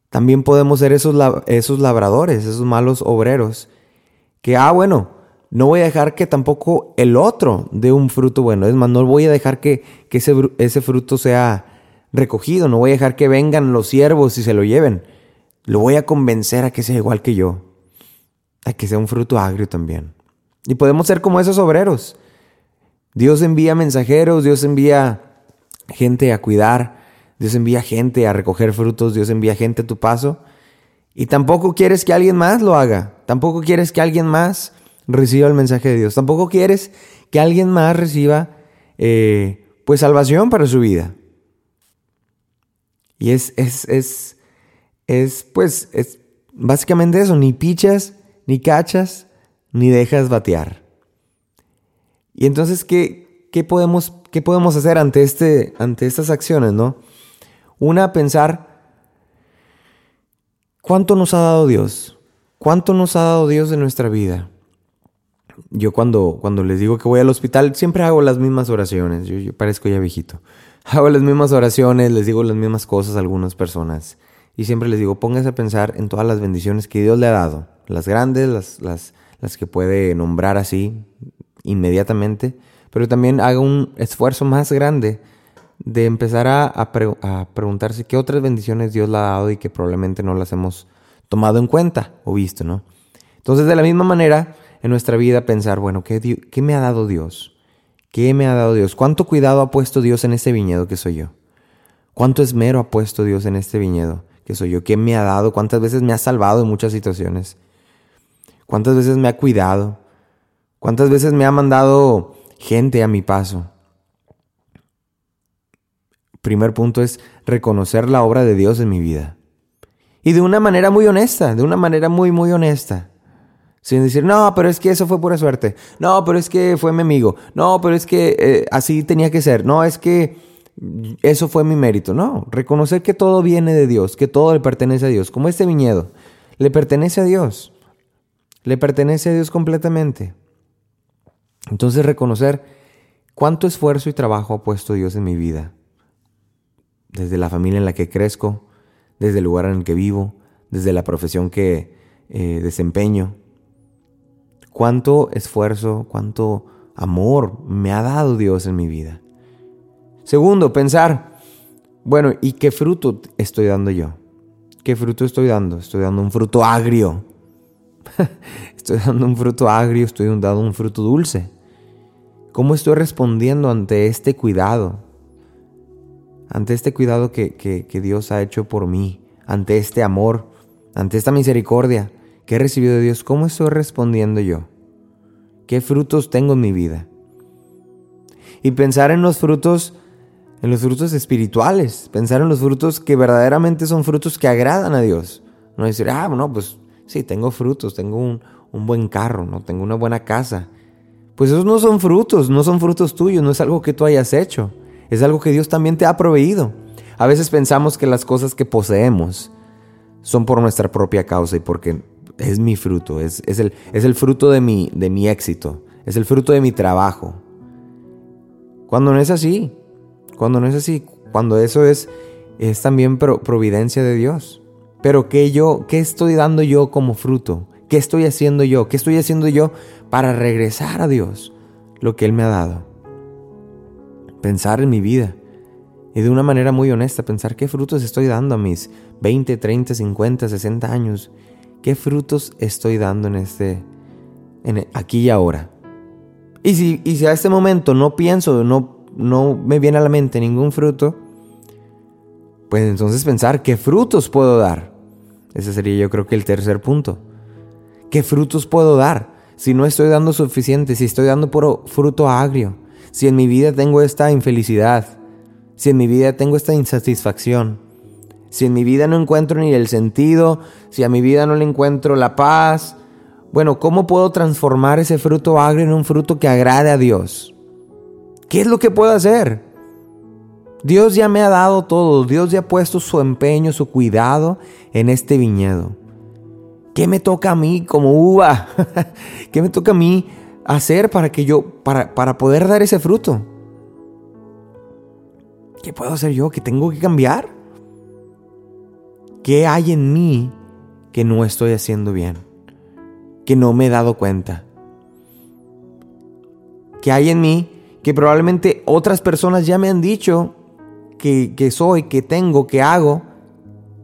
también 0.08 0.42
podemos 0.42 0.80
ser 0.80 0.92
esos, 0.92 1.14
esos 1.46 1.78
labradores, 1.78 2.46
esos 2.46 2.62
malos 2.62 3.02
obreros, 3.04 3.68
que, 4.42 4.56
ah, 4.56 4.70
bueno, 4.70 5.10
no 5.50 5.66
voy 5.66 5.80
a 5.80 5.84
dejar 5.84 6.14
que 6.14 6.26
tampoco 6.26 6.94
el 6.96 7.16
otro 7.16 7.68
dé 7.72 7.92
un 7.92 8.08
fruto 8.08 8.42
bueno. 8.42 8.66
Es 8.66 8.74
más, 8.74 8.88
no 8.88 9.04
voy 9.04 9.26
a 9.26 9.30
dejar 9.30 9.60
que, 9.60 9.82
ese, 10.10 10.34
ese, 10.58 10.80
fruto 10.80 11.18
sea 11.18 11.66
recogido. 12.12 12.68
No 12.68 12.78
voy 12.78 12.90
a 12.90 12.94
dejar 12.94 13.16
que 13.16 13.28
vengan 13.28 13.72
los 13.72 13.88
siervos 13.88 14.38
y 14.38 14.42
se 14.42 14.54
lo 14.54 14.64
lleven. 14.64 15.02
Lo 15.64 15.80
voy 15.80 15.96
a 15.96 16.06
convencer 16.06 16.64
a 16.64 16.70
que 16.70 16.82
sea 16.82 16.96
igual 16.96 17.20
que 17.22 17.34
yo. 17.34 17.62
A 18.64 18.72
que 18.72 18.86
sea 18.86 18.98
un 18.98 19.08
fruto 19.08 19.38
agrio 19.38 19.68
también. 19.68 20.14
Y 20.66 20.76
podemos 20.76 21.06
ser 21.06 21.20
como 21.20 21.40
esos 21.40 21.58
obreros. 21.58 22.16
Dios 23.14 23.42
envía 23.42 23.74
mensajeros, 23.74 24.44
Dios 24.44 24.62
envía 24.62 25.22
gente 25.88 26.32
a 26.32 26.40
cuidar, 26.40 27.00
Dios 27.38 27.54
envía 27.56 27.82
gente 27.82 28.28
a 28.28 28.32
recoger 28.32 28.72
frutos, 28.72 29.14
Dios 29.14 29.30
envía 29.30 29.56
gente 29.56 29.82
a 29.82 29.86
tu 29.86 29.98
paso. 29.98 30.38
Y 31.14 31.26
tampoco 31.26 31.74
quieres 31.74 32.04
que 32.04 32.12
alguien 32.12 32.36
más 32.36 32.62
lo 32.62 32.76
haga. 32.76 33.14
Tampoco 33.26 33.60
quieres 33.60 33.92
que 33.92 34.00
alguien 34.00 34.26
más 34.26 34.72
reciba 35.06 35.48
el 35.48 35.54
mensaje 35.54 35.88
de 35.88 35.96
Dios. 35.96 36.14
Tampoco 36.14 36.48
quieres 36.48 36.92
que 37.30 37.40
alguien 37.40 37.68
más 37.68 37.96
reciba 37.96 38.50
eh, 38.98 39.68
pues 39.84 40.00
salvación 40.00 40.50
para 40.50 40.66
su 40.66 40.80
vida. 40.80 41.14
Y 43.18 43.30
es, 43.30 43.52
es, 43.56 43.84
es, 43.86 44.36
es, 45.06 45.44
pues, 45.44 45.88
es 45.92 46.20
básicamente 46.52 47.20
eso, 47.20 47.36
ni 47.36 47.52
pichas, 47.52 48.14
ni 48.46 48.60
cachas, 48.60 49.26
ni 49.72 49.90
dejas 49.90 50.28
batear. 50.28 50.82
Y 52.34 52.46
entonces, 52.46 52.84
¿qué, 52.84 53.48
qué, 53.52 53.64
podemos, 53.64 54.14
qué 54.30 54.40
podemos 54.40 54.76
hacer 54.76 54.96
ante, 54.96 55.22
este, 55.22 55.74
ante 55.78 56.06
estas 56.06 56.30
acciones, 56.30 56.72
no? 56.72 56.96
Una, 57.78 58.12
pensar, 58.12 58.69
¿cuánto 60.80 61.16
nos 61.16 61.34
ha 61.34 61.40
dado 61.40 61.66
Dios? 61.66 62.18
¿Cuánto 62.58 62.94
nos 62.94 63.16
ha 63.16 63.22
dado 63.22 63.48
Dios 63.48 63.72
en 63.72 63.80
nuestra 63.80 64.08
vida? 64.08 64.50
yo 65.70 65.92
cuando, 65.92 66.38
cuando 66.40 66.64
les 66.64 66.80
digo 66.80 66.98
que 66.98 67.08
voy 67.08 67.20
al 67.20 67.28
hospital, 67.28 67.74
siempre 67.74 68.02
hago 68.02 68.22
las 68.22 68.38
mismas 68.38 68.70
oraciones. 68.70 69.26
Yo, 69.26 69.52
parezco 69.52 69.88
ya 69.88 69.98
viejito. 69.98 70.40
Hago 70.84 71.10
las 71.10 71.22
mismas 71.22 71.52
oraciones, 71.52 72.10
les 72.10 72.26
digo 72.26 72.42
las 72.42 72.56
mismas 72.56 72.86
cosas 72.86 73.16
a 73.16 73.18
algunas 73.18 73.54
personas. 73.54 74.16
Y 74.56 74.64
siempre 74.64 74.88
les 74.88 74.98
digo, 74.98 75.20
pónganse 75.20 75.50
a 75.50 75.54
pensar 75.54 75.92
en 75.96 76.08
todas 76.08 76.26
las 76.26 76.40
bendiciones 76.40 76.88
que 76.88 77.02
Dios 77.02 77.18
le 77.18 77.26
ha 77.26 77.32
dado. 77.32 77.68
Las 77.86 78.08
grandes, 78.08 78.48
las, 78.48 78.80
las, 78.80 79.14
las 79.40 79.56
que 79.56 79.66
puede 79.66 80.14
nombrar 80.14 80.56
así 80.56 81.04
inmediatamente. 81.64 82.56
Pero 82.90 83.06
también 83.08 83.40
haga 83.40 83.60
un 83.60 83.92
esfuerzo 83.96 84.44
más 84.44 84.72
grande 84.72 85.20
de 85.84 86.04
empezar 86.04 86.46
a, 86.46 86.66
a, 86.66 87.48
preguntarse 87.54 88.04
qué 88.04 88.16
otras 88.16 88.42
bendiciones 88.42 88.92
Dios 88.92 89.08
le 89.08 89.16
ha 89.16 89.22
dado 89.22 89.50
y 89.50 89.56
que 89.56 89.70
probablemente 89.70 90.22
no 90.22 90.34
las 90.34 90.52
hemos 90.52 90.86
tomado 91.28 91.58
en 91.58 91.66
cuenta 91.66 92.12
o 92.24 92.34
visto, 92.34 92.64
¿no? 92.64 92.82
Entonces, 93.38 93.66
de 93.66 93.74
la 93.74 93.82
misma 93.82 94.04
manera, 94.04 94.54
en 94.82 94.90
nuestra 94.90 95.16
vida 95.16 95.46
pensar, 95.46 95.80
bueno, 95.80 96.04
¿qué, 96.04 96.20
¿qué, 96.50 96.62
me 96.62 96.74
ha 96.74 96.80
dado 96.80 97.06
Dios? 97.06 97.56
¿Qué 98.12 98.34
me 98.34 98.46
ha 98.46 98.54
dado 98.54 98.74
Dios? 98.74 98.94
¿Cuánto 98.94 99.24
cuidado 99.24 99.62
ha 99.62 99.70
puesto 99.70 100.02
Dios 100.02 100.24
en 100.24 100.32
este 100.32 100.52
viñedo 100.52 100.86
que 100.86 100.96
soy 100.96 101.14
yo? 101.14 101.30
¿Cuánto 102.12 102.42
esmero 102.42 102.80
ha 102.80 102.90
puesto 102.90 103.24
Dios 103.24 103.46
en 103.46 103.56
este 103.56 103.78
viñedo 103.78 104.24
que 104.44 104.54
soy 104.54 104.70
yo? 104.70 104.84
¿Qué 104.84 104.96
me 104.96 105.16
ha 105.16 105.22
dado? 105.22 105.52
¿Cuántas 105.52 105.80
veces 105.80 106.02
me 106.02 106.12
ha 106.12 106.18
salvado 106.18 106.62
en 106.62 106.68
muchas 106.68 106.92
situaciones? 106.92 107.56
¿Cuántas 108.66 108.96
veces 108.96 109.16
me 109.16 109.28
ha 109.28 109.36
cuidado? 109.36 109.98
¿Cuántas 110.78 111.08
veces 111.08 111.32
me 111.32 111.44
ha 111.44 111.50
mandado 111.50 112.34
gente 112.58 113.02
a 113.02 113.08
mi 113.08 113.22
paso? 113.22 113.66
Primer 116.42 116.72
punto 116.74 117.02
es 117.02 117.20
reconocer 117.46 118.08
la 118.08 118.22
obra 118.22 118.44
de 118.44 118.54
Dios 118.54 118.80
en 118.80 118.88
mi 118.88 119.00
vida. 119.00 119.36
Y 120.22 120.32
de 120.32 120.40
una 120.40 120.60
manera 120.60 120.90
muy 120.90 121.06
honesta, 121.06 121.54
de 121.54 121.62
una 121.62 121.76
manera 121.76 122.08
muy, 122.08 122.32
muy 122.32 122.52
honesta. 122.52 123.10
Sin 123.82 124.02
decir, 124.02 124.24
no, 124.24 124.52
pero 124.54 124.68
es 124.68 124.78
que 124.78 124.90
eso 124.90 125.06
fue 125.06 125.20
pura 125.20 125.38
suerte. 125.38 125.74
No, 125.98 126.24
pero 126.24 126.38
es 126.38 126.50
que 126.50 126.76
fue 126.76 126.92
mi 126.92 127.00
amigo. 127.00 127.36
No, 127.54 127.80
pero 127.80 127.94
es 127.94 128.06
que 128.06 128.36
eh, 128.38 128.66
así 128.70 129.02
tenía 129.02 129.30
que 129.30 129.40
ser. 129.40 129.64
No, 129.64 129.84
es 129.84 129.98
que 129.98 130.36
eso 131.22 131.48
fue 131.48 131.64
mi 131.64 131.76
mérito. 131.76 132.12
No, 132.12 132.46
reconocer 132.50 133.02
que 133.02 133.14
todo 133.14 133.42
viene 133.42 133.72
de 133.72 133.86
Dios, 133.86 134.16
que 134.16 134.28
todo 134.28 134.52
le 134.52 134.60
pertenece 134.60 135.06
a 135.06 135.08
Dios. 135.08 135.30
Como 135.30 135.48
este 135.48 135.64
viñedo, 135.64 136.10
le 136.58 136.70
pertenece 136.70 137.22
a 137.22 137.24
Dios. 137.24 137.72
Le 138.64 138.76
pertenece 138.76 139.30
a 139.30 139.34
Dios 139.34 139.50
completamente. 139.50 140.34
Entonces 141.70 142.04
reconocer 142.04 142.62
cuánto 143.34 143.66
esfuerzo 143.66 144.10
y 144.10 144.12
trabajo 144.12 144.54
ha 144.54 144.64
puesto 144.64 144.92
Dios 144.92 145.16
en 145.16 145.24
mi 145.24 145.36
vida. 145.36 145.72
Desde 147.12 147.38
la 147.38 147.48
familia 147.48 147.78
en 147.78 147.84
la 147.84 147.92
que 147.92 148.08
crezco, 148.08 148.64
desde 149.18 149.38
el 149.38 149.44
lugar 149.44 149.66
en 149.66 149.78
el 149.78 149.84
que 149.84 149.94
vivo, 149.94 150.34
desde 150.70 150.92
la 150.92 151.04
profesión 151.04 151.50
que 151.50 151.94
eh, 152.28 152.60
desempeño, 152.62 153.34
cuánto 154.72 155.30
esfuerzo, 155.32 156.06
cuánto 156.08 156.66
amor 156.94 157.60
me 157.66 157.92
ha 157.92 158.02
dado 158.02 158.36
Dios 158.36 158.66
en 158.66 158.76
mi 158.76 158.86
vida. 158.86 159.20
Segundo, 160.24 160.72
pensar, 160.72 161.40
bueno, 162.04 162.34
¿y 162.40 162.52
qué 162.52 162.70
fruto 162.70 163.20
estoy 163.36 163.66
dando 163.66 163.90
yo? 163.90 164.14
¿Qué 164.84 164.96
fruto 164.96 165.24
estoy 165.24 165.48
dando? 165.48 165.78
Estoy 165.78 166.02
dando 166.02 166.22
un 166.22 166.30
fruto 166.30 166.64
agrio. 166.64 167.24
estoy 168.76 168.98
dando 168.98 169.26
un 169.26 169.36
fruto 169.36 169.68
agrio, 169.68 170.06
estoy 170.06 170.26
dando 170.26 170.60
un 170.60 170.72
fruto 170.72 171.02
dulce. 171.02 171.50
¿Cómo 172.52 172.74
estoy 172.74 172.94
respondiendo 172.94 173.70
ante 173.70 174.06
este 174.06 174.34
cuidado? 174.34 175.09
Ante 176.50 176.74
este 176.74 176.92
cuidado 176.92 177.30
que, 177.30 177.86
Dios 178.02 178.32
ha 178.32 178.42
hecho 178.42 178.64
por 178.64 178.88
mí, 178.88 179.20
ante 179.46 179.78
este 179.78 180.02
amor, 180.02 180.48
ante 180.96 181.16
esta 181.16 181.30
misericordia 181.30 182.10
que 182.44 182.56
he 182.56 182.58
recibido 182.58 182.94
de 182.94 183.02
Dios, 183.02 183.22
¿cómo 183.22 183.46
estoy 183.46 183.68
respondiendo 183.68 184.40
yo? 184.40 184.64
¿Qué 185.68 185.80
frutos 185.80 186.28
tengo 186.28 186.54
en 186.54 186.60
mi 186.60 186.72
vida? 186.72 187.06
Y 188.62 188.72
pensar 188.72 189.12
en 189.12 189.22
los 189.22 189.38
frutos, 189.38 189.94
en 190.60 190.70
los 190.70 190.80
frutos 190.80 191.12
espirituales, 191.12 192.08
pensar 192.12 192.40
en 192.40 192.48
los 192.48 192.58
frutos 192.58 192.98
que 192.98 193.14
verdaderamente 193.14 193.86
son 193.86 194.02
frutos 194.02 194.36
que 194.36 194.48
agradan 194.48 194.92
a 194.94 195.00
Dios. 195.00 195.44
No 195.76 195.84
decir, 195.84 196.10
ah, 196.10 196.28
no, 196.28 196.52
pues 196.52 196.78
sí, 197.06 197.22
tengo 197.22 197.52
frutos, 197.52 197.94
tengo 197.94 198.16
un, 198.16 198.40
un 198.72 198.86
buen 198.86 199.06
carro, 199.06 199.46
no 199.46 199.62
tengo 199.62 199.84
una 199.84 199.94
buena 199.94 200.24
casa. 200.24 200.68
Pues 201.36 201.50
esos 201.50 201.64
no 201.64 201.78
son 201.78 202.00
frutos, 202.00 202.50
no 202.50 202.64
son 202.64 202.80
frutos 202.80 203.14
tuyos, 203.14 203.40
no 203.40 203.52
es 203.52 203.60
algo 203.60 203.80
que 203.80 203.92
tú 203.92 204.04
hayas 204.04 204.32
hecho, 204.32 204.72
es 205.10 205.22
algo 205.22 205.40
que 205.40 205.50
Dios 205.50 205.68
también 205.68 205.96
te 205.96 206.06
ha 206.06 206.16
proveído. 206.16 206.72
A 207.18 207.26
veces 207.26 207.50
pensamos 207.50 207.98
que 207.98 208.06
las 208.06 208.24
cosas 208.24 208.54
que 208.54 208.64
poseemos 208.64 209.50
son 210.22 210.46
por 210.46 210.60
nuestra 210.60 210.90
propia 210.90 211.26
causa 211.26 211.56
y 211.56 211.60
porque 211.60 212.02
es 212.38 212.58
mi 212.58 212.76
fruto, 212.76 213.20
es, 213.20 213.42
el, 213.46 213.74
es 213.92 214.04
el, 214.04 214.14
fruto 214.14 214.50
de 214.50 214.60
mi, 214.60 214.90
de 214.94 215.10
mi 215.10 215.28
éxito, 215.28 215.82
es 216.06 216.16
el 216.16 216.24
fruto 216.24 216.52
de 216.52 216.60
mi 216.60 216.72
trabajo. 216.72 217.34
Cuando 218.86 219.12
no 219.12 219.20
es 219.20 219.30
así, 219.30 219.72
cuando 220.36 220.60
no 220.60 220.66
es 220.66 220.74
así, 220.74 221.04
cuando 221.32 221.58
eso 221.58 221.84
es, 221.84 222.08
es 222.58 222.80
también 222.80 223.18
providencia 223.18 224.02
de 224.02 224.14
Dios. 224.14 224.62
Pero 225.02 225.28
¿qué 225.28 225.50
yo, 225.50 225.86
qué 225.88 225.98
estoy 225.98 226.34
dando 226.34 226.62
yo 226.62 226.90
como 226.90 227.14
fruto? 227.14 227.68
¿Qué 227.88 227.96
estoy 227.96 228.24
haciendo 228.24 228.64
yo? 228.64 228.88
¿Qué 228.88 228.96
estoy 228.96 229.16
haciendo 229.16 229.48
yo 229.48 229.72
para 230.10 230.32
regresar 230.32 231.02
a 231.02 231.08
Dios 231.08 231.52
lo 232.00 232.16
que 232.16 232.24
Él 232.24 232.32
me 232.32 232.42
ha 232.42 232.48
dado? 232.48 232.89
Pensar 234.40 234.80
en 234.80 234.90
mi 234.90 235.00
vida 235.00 235.34
y 236.14 236.22
de 236.22 236.30
una 236.30 236.42
manera 236.42 236.72
muy 236.72 236.90
honesta 236.90 237.24
pensar 237.24 237.56
qué 237.56 237.68
frutos 237.68 238.02
estoy 238.02 238.26
dando 238.26 238.56
a 238.56 238.58
mis 238.58 238.90
20, 239.20 239.56
30, 239.56 239.94
50, 239.94 240.48
60 240.48 240.92
años. 240.92 241.30
¿Qué 241.82 241.94
frutos 241.94 242.52
estoy 242.58 242.98
dando 242.98 243.28
en 243.28 243.36
este 243.36 243.82
en 244.64 244.86
aquí 244.92 245.20
y 245.20 245.30
ahora? 245.30 245.70
Y 246.62 246.74
si, 246.74 247.00
y 247.04 247.16
si 247.16 247.26
a 247.26 247.32
este 247.32 247.48
momento 247.48 247.94
no 247.94 248.16
pienso, 248.16 248.64
no, 248.64 248.98
no 249.16 249.56
me 249.56 249.78
viene 249.78 249.98
a 249.98 250.02
la 250.02 250.08
mente 250.08 250.40
ningún 250.40 250.72
fruto, 250.72 251.16
pues 252.68 252.82
entonces 252.82 253.24
pensar 253.24 253.62
qué 253.62 253.76
frutos 253.76 254.28
puedo 254.28 254.58
dar. 254.58 254.92
Ese 255.54 255.72
sería 255.72 255.96
yo 255.96 256.10
creo 256.10 256.26
que 256.26 256.34
el 256.34 256.44
tercer 256.44 256.80
punto. 256.80 257.18
¿Qué 258.10 258.22
frutos 258.22 258.66
puedo 258.66 258.96
dar? 258.96 259.34
Si 259.56 259.74
no 259.74 259.86
estoy 259.86 260.08
dando 260.08 260.32
suficiente, 260.32 260.96
si 260.96 261.04
estoy 261.04 261.26
dando 261.26 261.50
fruto 261.86 262.28
agrio, 262.28 262.76
si 263.10 263.28
en 263.28 263.36
mi 263.36 263.46
vida 263.46 263.72
tengo 263.72 264.02
esta 264.02 264.30
infelicidad, 264.30 265.06
si 265.76 265.90
en 265.90 265.96
mi 265.96 266.06
vida 266.06 266.36
tengo 266.36 266.56
esta 266.56 266.74
insatisfacción, 266.74 267.78
si 268.50 268.66
en 268.66 268.72
mi 268.72 268.84
vida 268.84 269.06
no 269.06 269.16
encuentro 269.16 269.60
ni 269.60 269.72
el 269.72 269.88
sentido, 269.88 270.60
si 270.90 271.04
a 271.04 271.08
mi 271.08 271.20
vida 271.20 271.46
no 271.46 271.54
le 271.54 271.64
encuentro 271.64 272.16
la 272.16 272.36
paz, 272.36 272.96
bueno, 273.52 273.78
¿cómo 273.80 274.06
puedo 274.06 274.30
transformar 274.30 274.98
ese 274.98 275.18
fruto 275.18 275.58
agrio 275.58 275.84
en 275.84 275.92
un 275.92 276.04
fruto 276.04 276.38
que 276.38 276.48
agrade 276.48 276.90
a 276.90 276.98
Dios? 276.98 277.54
¿Qué 278.48 278.60
es 278.60 278.66
lo 278.66 278.78
que 278.78 278.90
puedo 278.90 279.12
hacer? 279.12 279.62
Dios 280.82 281.14
ya 281.14 281.28
me 281.28 281.42
ha 281.42 281.48
dado 281.48 281.84
todo, 281.84 282.24
Dios 282.24 282.50
ya 282.50 282.60
ha 282.60 282.68
puesto 282.68 283.00
su 283.00 283.20
empeño, 283.20 283.72
su 283.72 283.86
cuidado 283.86 284.58
en 284.92 285.08
este 285.08 285.36
viñedo. 285.36 285.96
¿Qué 286.94 287.06
me 287.06 287.20
toca 287.20 287.52
a 287.52 287.56
mí 287.56 287.84
como 287.84 288.12
uva? 288.12 288.68
¿Qué 289.52 289.62
me 289.62 289.68
toca 289.68 289.92
a 289.92 289.94
mí 289.94 290.26
hacer 290.64 291.10
para 291.10 291.32
que 291.32 291.44
yo, 291.44 291.62
para, 291.82 292.14
para 292.14 292.38
poder 292.38 292.68
dar 292.68 292.82
ese 292.82 292.98
fruto? 292.98 293.42
¿Qué 295.82 295.92
puedo 295.92 296.12
hacer 296.12 296.32
yo? 296.32 296.50
¿Qué 296.50 296.60
tengo 296.60 296.90
que 296.90 296.98
cambiar? 296.98 297.48
¿Qué 299.42 299.66
hay 299.66 299.92
en 299.92 300.12
mí 300.12 300.50
que 301.12 301.24
no 301.24 301.44
estoy 301.44 301.72
haciendo 301.72 302.12
bien? 302.12 302.36
Que 303.46 303.56
no 303.56 303.72
me 303.72 303.86
he 303.86 303.88
dado 303.88 304.14
cuenta. 304.14 304.64
¿Qué 307.00 307.10
hay 307.10 307.30
en 307.30 307.40
mí 307.40 307.70
que 308.02 308.12
probablemente 308.12 308.82
otras 308.84 309.22
personas 309.22 309.66
ya 309.66 309.78
me 309.78 309.88
han 309.88 310.02
dicho 310.02 310.54
que, 311.18 311.54
que 311.56 311.70
soy, 311.70 312.04
que 312.04 312.20
tengo, 312.20 312.66
que 312.66 312.82
hago, 312.82 313.22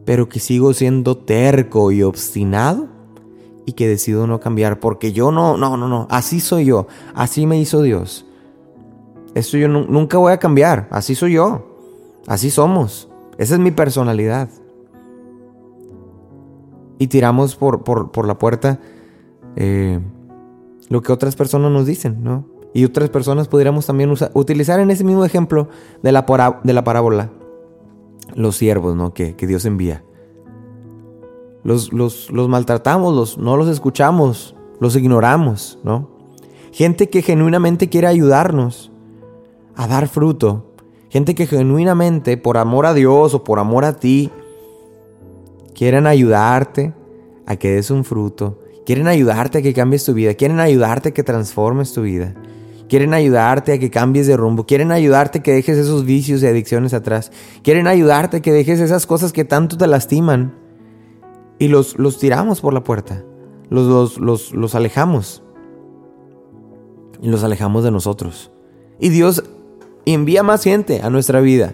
pero 0.05 0.29
que 0.29 0.39
sigo 0.39 0.73
siendo 0.73 1.17
terco 1.17 1.91
y 1.91 2.01
obstinado 2.01 2.96
y 3.67 3.73
que 3.73 3.87
decido 3.87 4.25
no 4.27 4.39
cambiar 4.39 4.79
porque 4.79 5.11
yo 5.11 5.29
no, 5.29 5.57
no, 5.57 5.75
no, 5.75 5.89
no, 5.89 6.07
así 6.09 6.39
soy 6.39 6.65
yo, 6.65 6.87
así 7.13 7.45
me 7.45 7.59
hizo 7.59 7.81
Dios. 7.81 8.25
Esto 9.35 9.57
yo 9.57 9.67
nunca 9.67 10.17
voy 10.17 10.31
a 10.31 10.37
cambiar, 10.37 10.87
así 10.89 11.13
soy 11.13 11.33
yo, 11.33 11.67
así 12.25 12.49
somos, 12.49 13.09
esa 13.37 13.55
es 13.55 13.59
mi 13.59 13.71
personalidad. 13.71 14.49
Y 16.97 17.07
tiramos 17.07 17.57
por, 17.57 17.83
por, 17.83 18.25
la 18.25 18.39
puerta 18.39 18.79
eh, 19.57 19.99
lo 20.89 21.01
que 21.01 21.11
otras 21.11 21.35
personas 21.35 21.69
nos 21.69 21.85
dicen, 21.85 22.23
¿no? 22.23 22.45
Y 22.73 22.85
otras 22.85 23.09
personas 23.09 23.49
pudiéramos 23.49 23.85
también 23.85 24.13
utilizar 24.33 24.79
en 24.79 24.91
ese 24.91 25.03
mismo 25.03 25.25
ejemplo 25.25 25.67
de 26.01 26.11
la, 26.13 26.61
de 26.63 26.73
la 26.73 26.83
parábola 26.83 27.29
los 28.33 28.55
siervos, 28.55 28.95
¿no? 28.95 29.13
Que, 29.13 29.35
Dios 29.35 29.65
envía. 29.65 30.03
Los, 31.63 31.91
los, 31.91 32.29
maltratamos, 32.47 33.13
los, 33.13 33.37
no 33.37 33.57
los 33.57 33.67
escuchamos, 33.67 34.55
los 34.79 34.95
ignoramos, 34.95 35.79
¿no? 35.83 36.09
Gente 36.71 37.09
que 37.09 37.21
genuinamente 37.21 37.89
quiere 37.89 38.07
ayudarnos 38.07 38.91
a 39.75 39.87
dar 39.87 40.07
fruto. 40.07 40.73
Gente 41.09 41.35
que 41.35 41.47
genuinamente, 41.47 42.37
por 42.37 42.57
amor 42.57 42.85
a 42.85 42.93
Dios 42.93 43.33
o 43.33 43.43
por 43.43 43.59
amor 43.59 43.85
a 43.85 43.93
ti, 43.93 44.29
quieren 45.73 46.05
ayudarte 46.05 46.93
a 47.45 47.55
que 47.55 47.71
des 47.71 47.89
un 47.91 48.03
fruto. 48.03 48.59
Quieren 48.85 49.07
ayudarte 49.07 49.57
a 49.57 49.61
que 49.61 49.73
cambies 49.73 50.05
tu 50.05 50.13
vida. 50.13 50.33
Quieren 50.33 50.59
ayudarte 50.59 51.09
a 51.09 51.13
que 51.13 51.23
transformes 51.23 51.93
tu 51.93 52.03
vida. 52.03 52.35
Quieren 52.87 53.13
ayudarte 53.13 53.73
a 53.73 53.79
que 53.79 53.89
cambies 53.89 54.27
de 54.27 54.37
rumbo. 54.37 54.65
Quieren 54.65 54.91
ayudarte 54.91 55.39
a 55.39 55.43
que 55.43 55.53
dejes 55.53 55.77
esos 55.77 56.05
vicios 56.05 56.41
y 56.41 56.47
adicciones 56.47 56.93
atrás. 56.93 57.31
Quieren 57.63 57.87
ayudarte 57.87 58.37
a 58.37 58.41
que 58.41 58.53
dejes 58.53 58.79
esas 58.79 59.05
cosas 59.05 59.33
que 59.33 59.43
tanto 59.43 59.77
te 59.77 59.87
lastiman. 59.87 60.53
Y 61.59 61.67
los, 61.67 61.97
los 61.97 62.19
tiramos 62.19 62.61
por 62.61 62.73
la 62.73 62.83
puerta. 62.83 63.23
Los, 63.69 64.17
los, 64.17 64.51
los, 64.53 64.75
alejamos. 64.75 65.43
Y 67.21 67.29
los 67.29 67.43
alejamos 67.43 67.83
de 67.83 67.91
nosotros. 67.91 68.51
Y 68.99 69.09
Dios 69.09 69.43
envía 70.05 70.43
más 70.43 70.63
gente 70.63 71.01
a 71.01 71.09
nuestra 71.09 71.41
vida. 71.41 71.73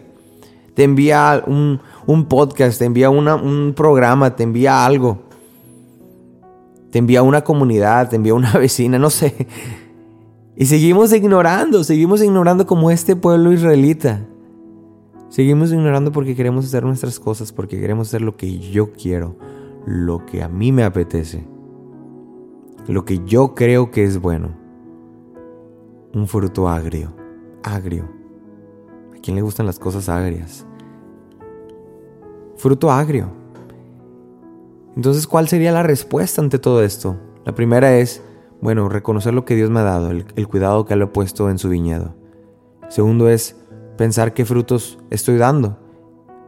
Te 0.73 0.83
envía 0.83 1.43
un, 1.45 1.81
un 2.07 2.25
podcast, 2.25 2.79
te 2.79 2.85
envía 2.85 3.09
un 3.09 3.73
programa, 3.75 4.35
te 4.35 4.43
envía 4.43 4.85
algo. 4.85 5.19
Te 6.89 6.99
envía 6.99 7.23
una 7.23 7.43
comunidad, 7.43 8.09
te 8.09 8.15
envía 8.15 8.33
una 8.33 8.53
vecina, 8.57 8.97
no 8.99 9.09
sé. 9.09 9.47
Y 10.55 10.65
seguimos 10.67 11.11
ignorando, 11.11 11.83
seguimos 11.83 12.21
ignorando 12.21 12.67
como 12.67 12.91
este 12.91 13.15
pueblo 13.15 13.51
israelita. 13.51 14.21
Seguimos 15.29 15.71
ignorando 15.71 16.11
porque 16.11 16.35
queremos 16.35 16.65
hacer 16.65 16.83
nuestras 16.83 17.19
cosas, 17.19 17.51
porque 17.51 17.79
queremos 17.79 18.09
hacer 18.09 18.21
lo 18.21 18.37
que 18.37 18.59
yo 18.59 18.91
quiero, 18.91 19.35
lo 19.85 20.25
que 20.25 20.43
a 20.43 20.49
mí 20.49 20.71
me 20.71 20.83
apetece, 20.83 21.45
lo 22.87 23.05
que 23.05 23.19
yo 23.25 23.53
creo 23.55 23.91
que 23.91 24.03
es 24.03 24.19
bueno. 24.19 24.49
Un 26.13 26.27
fruto 26.27 26.69
agrio, 26.69 27.13
agrio. 27.63 28.07
¿A 29.15 29.19
quién 29.21 29.35
le 29.35 29.41
gustan 29.41 29.65
las 29.65 29.79
cosas 29.79 30.09
agrias? 30.09 30.65
Fruto 32.57 32.91
agrio. 32.91 33.31
Entonces, 34.95 35.25
¿cuál 35.25 35.47
sería 35.47 35.71
la 35.71 35.83
respuesta 35.83 36.41
ante 36.41 36.59
todo 36.59 36.83
esto? 36.83 37.17
La 37.45 37.55
primera 37.55 37.97
es, 37.97 38.21
bueno, 38.61 38.89
reconocer 38.89 39.33
lo 39.33 39.43
que 39.43 39.55
Dios 39.55 39.69
me 39.69 39.79
ha 39.79 39.83
dado, 39.83 40.11
el, 40.11 40.47
cuidado 40.47 40.85
que 40.85 40.93
Él 40.93 41.01
ha 41.01 41.11
puesto 41.11 41.49
en 41.49 41.57
su 41.57 41.69
viñedo. 41.69 42.15
Segundo 42.89 43.27
es 43.27 43.55
pensar 43.97 44.33
qué 44.33 44.45
frutos 44.45 44.99
estoy 45.09 45.37
dando. 45.37 45.79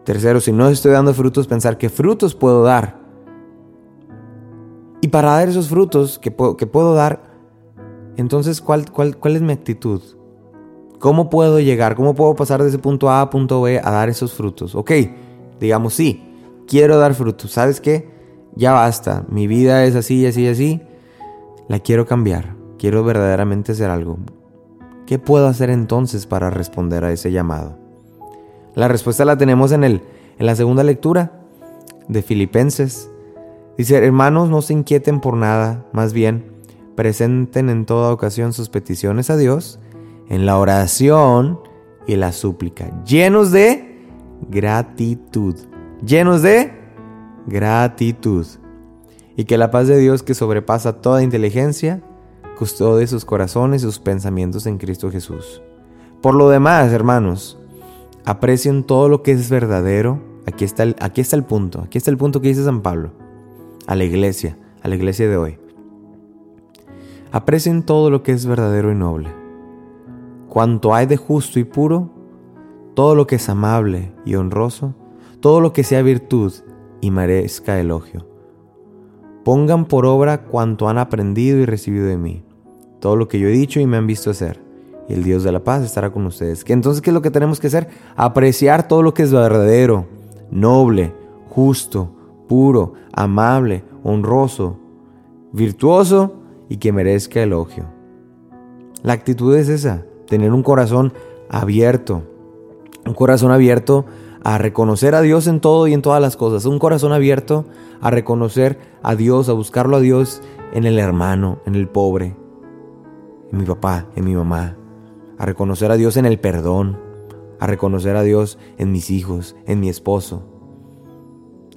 Tercero, 0.04 0.40
si 0.40 0.52
no 0.52 0.70
estoy 0.70 0.92
dando 0.92 1.14
frutos, 1.14 1.48
pensar 1.48 1.78
qué 1.78 1.90
frutos 1.90 2.36
puedo 2.36 2.62
dar. 2.64 3.05
Y 5.06 5.08
para 5.08 5.34
dar 5.34 5.48
esos 5.48 5.70
frutos 5.70 6.18
que 6.18 6.32
puedo, 6.32 6.58
que 6.58 6.66
puedo 6.66 6.96
dar, 6.96 7.22
entonces, 8.18 8.60
¿cuál, 8.60 8.92
cuál, 8.92 9.18
¿cuál 9.18 9.36
es 9.36 9.44
mi 9.44 9.54
actitud? 9.54 10.02
¿Cómo 10.98 11.30
puedo 11.30 11.60
llegar? 11.60 11.96
¿Cómo 11.96 12.16
puedo 12.16 12.34
pasar 12.34 12.64
de 12.64 12.70
ese 12.70 12.80
punto 12.80 13.12
A 13.12 13.22
a 13.22 13.30
punto 13.30 13.62
B 13.62 13.78
a 13.78 13.92
dar 13.92 14.10
esos 14.10 14.34
frutos? 14.34 14.74
Ok, 14.74 14.92
digamos 15.60 15.94
sí, 15.94 16.28
quiero 16.68 16.98
dar 16.98 17.14
frutos. 17.14 17.52
¿Sabes 17.52 17.82
qué? 17.82 18.10
Ya 18.56 18.72
basta. 18.72 19.26
Mi 19.30 19.46
vida 19.46 19.86
es 19.86 19.96
así, 19.96 20.26
así, 20.26 20.48
así 20.48 20.82
la 21.68 21.78
quiero 21.78 22.08
cambiar, 22.08 22.56
quiero 22.80 23.04
verdaderamente 23.04 23.74
hacer 23.74 23.92
algo. 23.92 24.18
¿Qué 25.06 25.20
puedo 25.20 25.46
hacer 25.46 25.70
entonces 25.70 26.26
para 26.26 26.50
responder 26.50 27.06
a 27.06 27.12
ese 27.12 27.32
llamado? 27.32 27.78
La 28.74 28.88
respuesta 28.88 29.24
la 29.24 29.38
tenemos 29.38 29.72
en, 29.72 29.84
el, 29.84 30.02
en 30.40 30.46
la 30.48 30.56
segunda 30.56 30.84
lectura 30.84 31.44
de 32.08 32.24
Filipenses. 32.24 33.12
Dice, 33.78 33.98
hermanos, 33.98 34.50
no 34.50 34.62
se 34.62 34.74
inquieten 34.74 35.20
por 35.20 35.36
nada, 35.36 35.86
más 35.92 36.14
bien, 36.14 36.46
presenten 36.96 37.70
en 37.70 37.86
toda 37.86 38.14
ocasión 38.14 38.54
sus 38.54 38.70
peticiones 38.70 39.30
a 39.30 39.36
Dios 39.36 39.80
en 40.30 40.46
la 40.46 40.58
oración 40.58 41.60
y 42.08 42.16
la 42.16 42.32
súplica, 42.32 43.04
llenos 43.04 43.52
de 43.52 44.08
gratitud, 44.50 45.56
llenos 46.06 46.42
de 46.42 46.72
gratitud 47.48 48.46
y 49.36 49.44
que 49.44 49.58
la 49.58 49.72
paz 49.72 49.88
de 49.88 49.98
Dios 49.98 50.24
que 50.24 50.34
sobrepasa 50.34 51.02
toda 51.02 51.22
inteligencia, 51.22 52.02
custode 52.58 53.06
sus 53.08 53.26
corazones 53.26 53.82
y 53.82 53.86
sus 53.86 54.00
pensamientos 54.00 54.66
en 54.68 54.78
Cristo 54.78 55.12
Jesús. 55.12 55.62
Por 56.22 56.34
lo 56.34 56.50
demás, 56.50 56.94
hermanos, 56.94 57.60
aprecien 58.24 58.86
todo 58.86 59.10
lo 59.10 59.22
que 59.22 59.34
es 59.34 59.50
verdadero. 59.50 60.22
Aquí 60.48 60.64
está, 60.64 60.84
el, 60.84 60.96
aquí 61.02 61.20
está 61.20 61.36
el 61.36 61.44
punto, 61.44 61.82
aquí 61.82 61.98
está 61.98 62.10
el 62.10 62.18
punto 62.18 62.40
que 62.40 62.48
dice 62.48 62.64
San 62.64 62.82
Pablo 62.82 63.25
a 63.88 63.96
la 63.96 64.04
iglesia, 64.04 64.58
a 64.82 64.88
la 64.88 64.96
iglesia 64.96 65.30
de 65.30 65.38
hoy. 65.38 65.58
Aprecien 67.32 67.84
todo 67.84 68.10
lo 68.10 68.24
que 68.24 68.32
es 68.32 68.46
verdadero 68.46 68.92
y 68.92 68.96
noble. 68.96 69.30
Cuanto 70.48 70.94
hay 70.94 71.06
de 71.06 71.18
justo 71.18 71.60
y 71.60 71.64
puro, 71.64 72.10
todo 72.94 73.16
lo 73.16 73.28
que 73.28 73.36
es 73.36 73.50
amable 73.50 74.14
y 74.26 74.36
honroso, 74.36 74.96
todo 75.42 75.60
lo 75.60 75.74
que 75.74 75.84
sea 75.84 76.02
virtud 76.02 76.54
y 77.02 77.12
merezca 77.12 77.80
elogio 77.80 78.26
Pongan 79.46 79.86
por 79.86 80.08
obra 80.08 80.42
cuanto 80.42 80.90
han 80.90 80.98
aprendido 80.98 81.60
y 81.60 81.66
recibido 81.66 82.08
de 82.08 82.18
mí, 82.18 82.42
todo 83.00 83.16
lo 83.16 83.28
que 83.28 83.38
yo 83.38 83.48
he 83.48 83.52
dicho 83.52 83.80
y 83.80 83.86
me 83.86 83.96
han 83.96 84.08
visto 84.08 84.32
hacer. 84.32 84.60
Y 85.08 85.14
el 85.14 85.24
Dios 85.24 85.44
de 85.44 85.52
la 85.52 85.64
paz 85.64 85.84
estará 85.84 86.10
con 86.10 86.26
ustedes. 86.26 86.66
Entonces, 86.68 87.00
¿qué 87.00 87.12
es 87.12 87.14
lo 87.14 87.22
que 87.22 87.30
tenemos 87.30 87.60
que 87.60 87.68
hacer? 87.68 87.88
Apreciar 88.16 88.88
todo 88.88 89.04
lo 89.04 89.14
que 89.14 89.22
es 89.22 89.32
verdadero, 89.32 90.08
noble, 90.50 91.14
justo, 91.50 92.15
puro, 92.48 92.94
amable, 93.14 93.84
honroso, 94.04 94.78
virtuoso 95.52 96.34
y 96.70 96.78
que 96.78 96.92
merezca 96.92 97.42
elogio. 97.42 97.86
La 99.04 99.14
actitud 99.14 99.56
es 99.56 99.70
esa, 99.70 100.06
tener 100.28 100.52
un 100.52 100.64
corazón 100.64 101.14
abierto, 101.50 102.24
un 103.06 103.14
corazón 103.14 103.52
abierto 103.52 104.06
a 104.44 104.58
reconocer 104.58 105.16
a 105.16 105.22
Dios 105.22 105.48
en 105.48 105.60
todo 105.60 105.88
y 105.88 105.94
en 105.94 106.02
todas 106.02 106.22
las 106.22 106.38
cosas, 106.38 106.66
un 106.66 106.80
corazón 106.80 107.14
abierto 107.14 107.66
a 108.02 108.12
reconocer 108.12 108.78
a 109.02 109.16
Dios, 109.16 109.50
a 109.50 109.54
buscarlo 109.54 109.98
a 109.98 110.00
Dios 110.00 110.42
en 110.74 110.86
el 110.86 111.00
hermano, 111.00 111.60
en 111.66 111.76
el 111.76 111.88
pobre, 111.88 112.36
en 113.52 113.58
mi 113.58 113.66
papá, 113.66 114.08
en 114.16 114.26
mi 114.26 114.36
mamá, 114.36 114.78
a 115.38 115.46
reconocer 115.46 115.92
a 115.92 115.98
Dios 115.98 116.18
en 116.18 116.26
el 116.26 116.40
perdón, 116.40 116.98
a 117.60 117.68
reconocer 117.68 118.16
a 118.16 118.24
Dios 118.24 118.58
en 118.78 118.92
mis 118.92 119.10
hijos, 119.10 119.56
en 119.66 119.80
mi 119.80 119.90
esposo, 119.90 120.44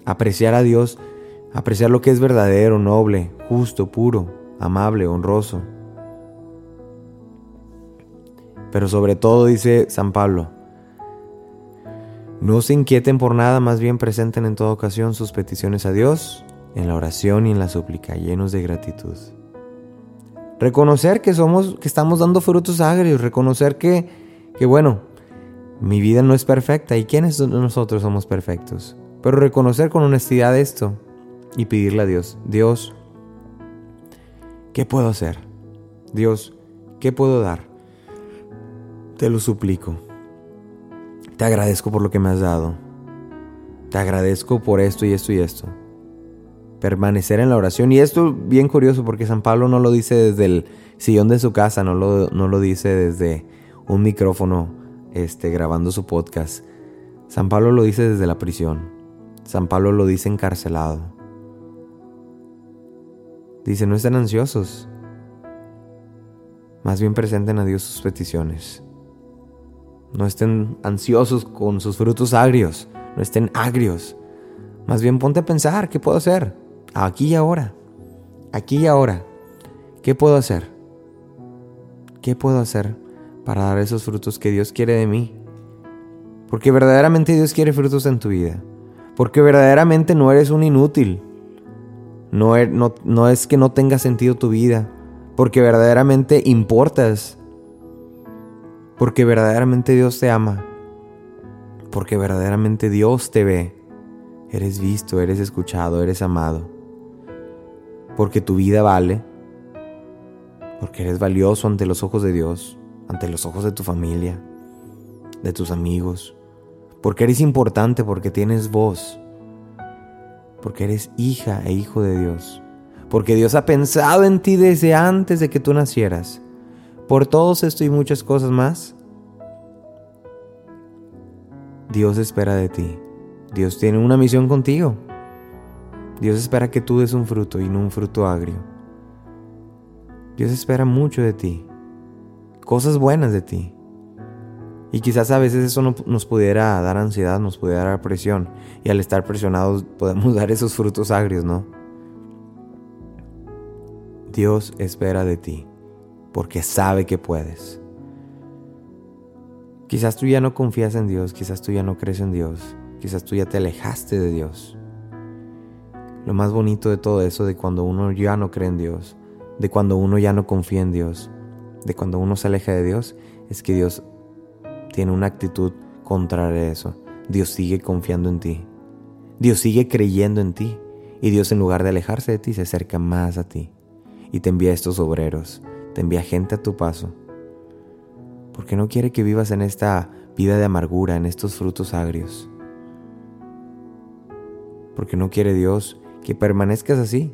apreciar 0.09 0.55
a 0.55 0.63
Dios, 0.63 0.99
apreciar 1.53 1.91
lo 1.91 2.01
que 2.01 2.11
es 2.11 2.19
verdadero, 2.19 2.79
noble, 2.79 3.31
justo, 3.47 3.93
puro, 3.93 4.33
amable, 4.59 5.07
honroso. 5.07 5.61
Pero 8.73 8.89
sobre 8.89 9.17
todo 9.17 9.45
dice 9.45 9.87
San 9.91 10.13
Pablo, 10.13 10.49
no 12.41 12.63
se 12.63 12.73
inquieten 12.73 13.19
por 13.19 13.35
nada, 13.35 13.61
más 13.61 13.81
bien 13.81 13.99
presenten 13.99 14.47
en 14.47 14.55
toda 14.55 14.73
ocasión 14.73 15.13
sus 15.13 15.33
peticiones 15.33 15.85
a 15.85 15.93
Dios, 15.93 16.43
en 16.75 16.89
la 16.89 16.95
oración 16.95 17.47
y 17.47 17.51
en 17.51 17.59
la 17.59 17.69
súplica, 17.69 18.15
llenos 18.15 18.51
de 18.51 18.63
gratitud. 18.63 19.17
Reconocer 20.59 21.21
que 21.21 21.35
somos, 21.35 21.77
que 21.81 21.89
estamos 21.89 22.21
dando 22.21 22.41
frutos 22.41 22.81
agrios, 22.81 23.21
reconocer 23.21 23.77
que, 23.77 24.09
que 24.59 24.65
bueno, 24.65 25.03
mi 25.83 26.01
vida 26.01 26.23
no 26.23 26.33
es 26.33 26.47
perfecta 26.47 26.97
y 26.97 27.05
quiénes 27.05 27.39
nosotros 27.41 28.01
somos 28.01 28.25
perfectos. 28.25 28.97
Pero 29.23 29.39
reconocer 29.39 29.91
con 29.91 30.03
honestidad 30.03 30.57
esto 30.57 30.95
y 31.57 31.67
pedirle 31.67 32.03
a 32.03 32.07
Dios, 32.07 32.39
Dios, 32.45 32.95
¿qué 34.73 34.87
puedo 34.87 35.09
hacer? 35.09 35.39
Dios, 36.13 36.55
¿qué 37.01 37.13
puedo 37.13 37.41
dar? 37.41 37.67
Te 39.17 39.29
lo 39.29 39.41
suplico. 39.41 39.97
Te 41.37 41.45
agradezco 41.45 41.91
por 41.91 42.03
lo 42.03 42.11
que 42.11 42.19
me 42.19 42.29
has 42.29 42.41
dado. 42.41 42.75
Te 43.91 43.99
agradezco 43.99 44.61
por 44.61 44.81
esto 44.81 45.07
y 45.07 45.13
esto 45.13 45.33
y 45.33 45.39
esto. 45.39 45.67
Permanecer 46.81 47.41
en 47.41 47.51
la 47.51 47.57
oración. 47.57 47.91
Y 47.91 47.99
esto 47.99 48.33
bien 48.33 48.69
curioso 48.69 49.05
porque 49.05 49.27
San 49.27 49.43
Pablo 49.43 49.69
no 49.69 49.81
lo 49.81 49.91
dice 49.91 50.15
desde 50.15 50.45
el 50.45 50.65
sillón 50.99 51.29
de 51.29 51.39
su 51.39 51.53
casa, 51.53 51.83
no 51.83 51.95
lo, 51.95 52.29
no 52.31 52.49
lo 52.49 52.61
dice 52.61 52.89
desde 52.89 53.47
un 53.87 54.03
micrófono 54.03 54.69
este, 55.15 55.51
grabando 55.51 55.91
su 55.91 56.07
podcast. 56.07 56.65
San 57.29 57.49
Pablo 57.49 57.73
lo 57.73 57.83
dice 57.83 58.09
desde 58.09 58.27
la 58.27 58.39
prisión. 58.39 58.98
San 59.49 59.67
Pablo 59.67 59.93
lo 59.93 60.05
dice 60.05 60.29
encarcelado. 60.29 61.01
Dice, 63.65 63.87
no 63.87 63.95
estén 63.95 64.15
ansiosos. 64.15 64.91
Más 66.85 67.01
bien 67.01 67.15
presenten 67.15 67.59
a 67.59 67.65
Dios 67.65 67.83
sus 67.83 68.03
peticiones. 68.03 68.83
No 70.13 70.27
estén 70.27 70.77
ansiosos 70.83 71.47
con 71.47 71.81
sus 71.81 71.97
frutos 71.97 72.35
agrios. 72.35 72.91
No 73.17 73.23
estén 73.23 73.51
agrios. 73.55 74.19
Más 74.87 75.01
bien 75.01 75.19
ponte 75.19 75.41
a 75.41 75.47
pensar, 75.47 75.89
¿qué 75.89 75.99
puedo 75.99 76.19
hacer? 76.19 76.55
Aquí 76.93 77.29
y 77.29 77.35
ahora. 77.35 77.73
Aquí 78.53 78.77
y 78.77 78.87
ahora. 78.87 79.25
¿Qué 80.03 80.15
puedo 80.15 80.37
hacer? 80.37 80.71
¿Qué 82.21 82.37
puedo 82.37 82.59
hacer 82.59 82.99
para 83.47 83.63
dar 83.63 83.79
esos 83.79 84.05
frutos 84.05 84.39
que 84.39 84.51
Dios 84.51 84.75
quiere 84.75 84.93
de 84.93 85.07
mí? 85.07 85.35
Porque 86.49 86.71
verdaderamente 86.71 87.33
Dios 87.33 87.55
quiere 87.55 87.73
frutos 87.73 88.05
en 88.05 88.19
tu 88.19 88.29
vida. 88.29 88.63
Porque 89.19 89.43
verdaderamente 89.43 90.15
no 90.15 90.33
eres 90.33 90.49
un 90.49 90.63
inútil. 90.63 91.21
No, 92.33 92.57
er, 92.57 92.71
no 92.71 93.29
es 93.29 93.47
que 93.47 93.59
no 93.59 93.73
tenga 93.73 93.99
sentido 93.99 94.35
tu 94.35 94.49
vida. 94.49 94.91
Porque 95.37 95.61
verdaderamente 95.61 96.43
importas 96.47 97.39
porque 98.99 99.25
verdaderamente 99.25 99.95
Dios 99.95 100.19
te 100.19 100.29
ama. 100.29 100.65
Porque 101.91 102.17
verdaderamente 102.17 102.91
Dios 102.91 103.31
te 103.31 103.45
ve. 103.45 103.75
Eres 104.51 104.81
visto, 104.81 105.21
eres 105.21 105.39
escuchado, 105.39 106.03
eres 106.03 106.21
amado. 106.21 106.69
Porque 108.17 108.41
tu 108.41 108.57
vida 108.57 108.83
vale. 108.83 109.23
Porque 110.81 111.03
eres 111.03 111.21
valioso 111.21 111.69
ante 111.69 111.87
los 111.87 112.03
ojos 112.03 112.23
de 112.23 112.33
Dios, 112.33 112.77
ante 113.09 113.29
los 113.29 113.47
ojos 113.47 113.63
de 113.63 113.73
tu 113.73 113.85
familia, 113.85 114.43
de 115.43 115.53
tus 115.53 115.71
amigos. 115.71 116.37
Porque 117.01 117.25
eres 117.25 117.41
importante, 117.41 118.05
porque 118.05 118.31
tienes 118.31 118.71
voz. 118.71 119.19
Porque 120.63 120.85
eres 120.85 121.11
hija 121.17 121.63
e 121.65 121.73
hijo 121.73 122.03
de 122.03 122.19
Dios. 122.19 122.63
Porque 123.09 123.35
Dios 123.35 123.55
ha 123.55 123.65
pensado 123.65 124.25
en 124.25 124.41
ti 124.41 124.57
desde 124.57 124.95
antes 124.95 125.41
de 125.41 125.49
que 125.49 125.61
tú 125.61 125.73
nacieras 125.73 126.43
por 127.09 127.27
todos 127.27 127.65
esto 127.65 127.85
y 127.85 127.91
muchas 127.91 128.23
cosas 128.23 128.51
más, 128.51 128.95
Dios 131.91 132.19
espera 132.19 132.55
de 132.55 132.69
ti. 132.69 132.99
Dios 133.55 133.79
tiene 133.79 133.97
una 133.97 134.19
misión 134.19 134.47
contigo. 134.47 134.95
Dios 136.21 136.39
espera 136.39 136.71
que 136.71 136.83
tú 136.83 137.01
des 137.01 137.15
un 137.15 137.27
fruto 137.27 137.61
y 137.61 137.69
no 137.69 137.81
un 137.81 137.91
fruto 137.91 138.27
agrio. 138.27 138.57
Dios 140.37 140.53
espera 140.53 140.85
mucho 140.85 141.23
de 141.23 141.33
ti. 141.33 141.67
Cosas 142.63 142.99
buenas 142.99 143.33
de 143.33 143.41
ti. 143.41 143.75
Y 144.91 145.01
quizás 145.01 145.31
a 145.31 145.39
veces 145.39 145.65
eso 145.65 145.83
nos 145.83 146.27
pudiera 146.27 146.81
dar 146.81 146.97
ansiedad, 146.97 147.39
nos 147.41 147.59
pudiera 147.59 147.85
dar 147.85 148.01
presión. 148.01 148.49
Y 148.85 148.91
al 148.91 149.01
estar 149.01 149.25
presionados 149.25 149.85
podemos 149.99 150.35
dar 150.37 150.51
esos 150.51 150.75
frutos 150.75 151.11
agrios, 151.11 151.45
¿no? 151.45 151.67
Dios 154.33 154.73
espera 154.79 155.25
de 155.25 155.37
ti 155.37 155.67
porque 156.33 156.63
sabe 156.63 157.07
que 157.07 157.19
puedes. 157.19 157.81
Quizás 159.89 160.17
tú 160.17 160.27
ya 160.27 160.41
no 160.41 160.55
confías 160.55 160.95
en 160.95 161.07
Dios, 161.07 161.33
quizás 161.33 161.63
tú 161.63 161.73
ya 161.73 161.83
no 161.83 161.97
crees 161.97 162.21
en 162.21 162.31
Dios, 162.31 162.77
quizás 163.01 163.25
tú 163.25 163.35
ya 163.35 163.47
te 163.47 163.57
alejaste 163.57 164.19
de 164.19 164.31
Dios. 164.31 164.79
Lo 166.27 166.35
más 166.35 166.53
bonito 166.53 166.91
de 166.91 166.99
todo 166.99 167.23
eso, 167.23 167.47
de 167.47 167.57
cuando 167.57 167.85
uno 167.85 168.13
ya 168.13 168.37
no 168.37 168.51
cree 168.51 168.69
en 168.69 168.77
Dios, 168.77 169.17
de 169.59 169.71
cuando 169.71 169.97
uno 169.97 170.19
ya 170.19 170.33
no 170.33 170.47
confía 170.47 170.83
en 170.83 170.93
Dios, 170.93 171.31
de 171.87 171.95
cuando 171.95 172.19
uno 172.19 172.37
se 172.37 172.49
aleja 172.49 172.73
de 172.73 172.85
Dios, 172.85 173.17
es 173.49 173.63
que 173.63 173.75
Dios 173.75 174.03
tiene 174.99 175.13
una 175.13 175.27
actitud 175.27 175.75
contraria 176.03 176.63
a 176.63 176.73
eso. 176.73 177.01
Dios 177.29 177.51
sigue 177.51 177.79
confiando 177.79 178.29
en 178.29 178.41
ti. 178.41 178.65
Dios 179.39 179.61
sigue 179.61 179.87
creyendo 179.87 180.41
en 180.41 180.55
ti. 180.55 180.77
Y 181.23 181.31
Dios 181.31 181.53
en 181.53 181.61
lugar 181.61 181.85
de 181.85 181.91
alejarse 181.91 182.33
de 182.33 182.41
ti, 182.41 182.53
se 182.53 182.63
acerca 182.63 182.99
más 182.99 183.39
a 183.39 183.45
ti. 183.45 183.71
Y 184.33 184.41
te 184.41 184.49
envía 184.49 184.73
estos 184.73 184.99
obreros, 184.99 185.63
te 185.95 186.01
envía 186.01 186.23
gente 186.23 186.57
a 186.57 186.63
tu 186.65 186.77
paso. 186.77 187.15
Porque 188.53 188.75
no 188.75 188.89
quiere 188.89 189.13
que 189.13 189.23
vivas 189.23 189.53
en 189.53 189.63
esta 189.63 190.11
vida 190.37 190.59
de 190.59 190.65
amargura, 190.65 191.15
en 191.15 191.27
estos 191.27 191.55
frutos 191.55 191.95
agrios. 191.95 192.51
Porque 194.97 195.17
no 195.17 195.31
quiere 195.31 195.55
Dios 195.55 196.01
que 196.25 196.35
permanezcas 196.35 196.99
así, 196.99 197.33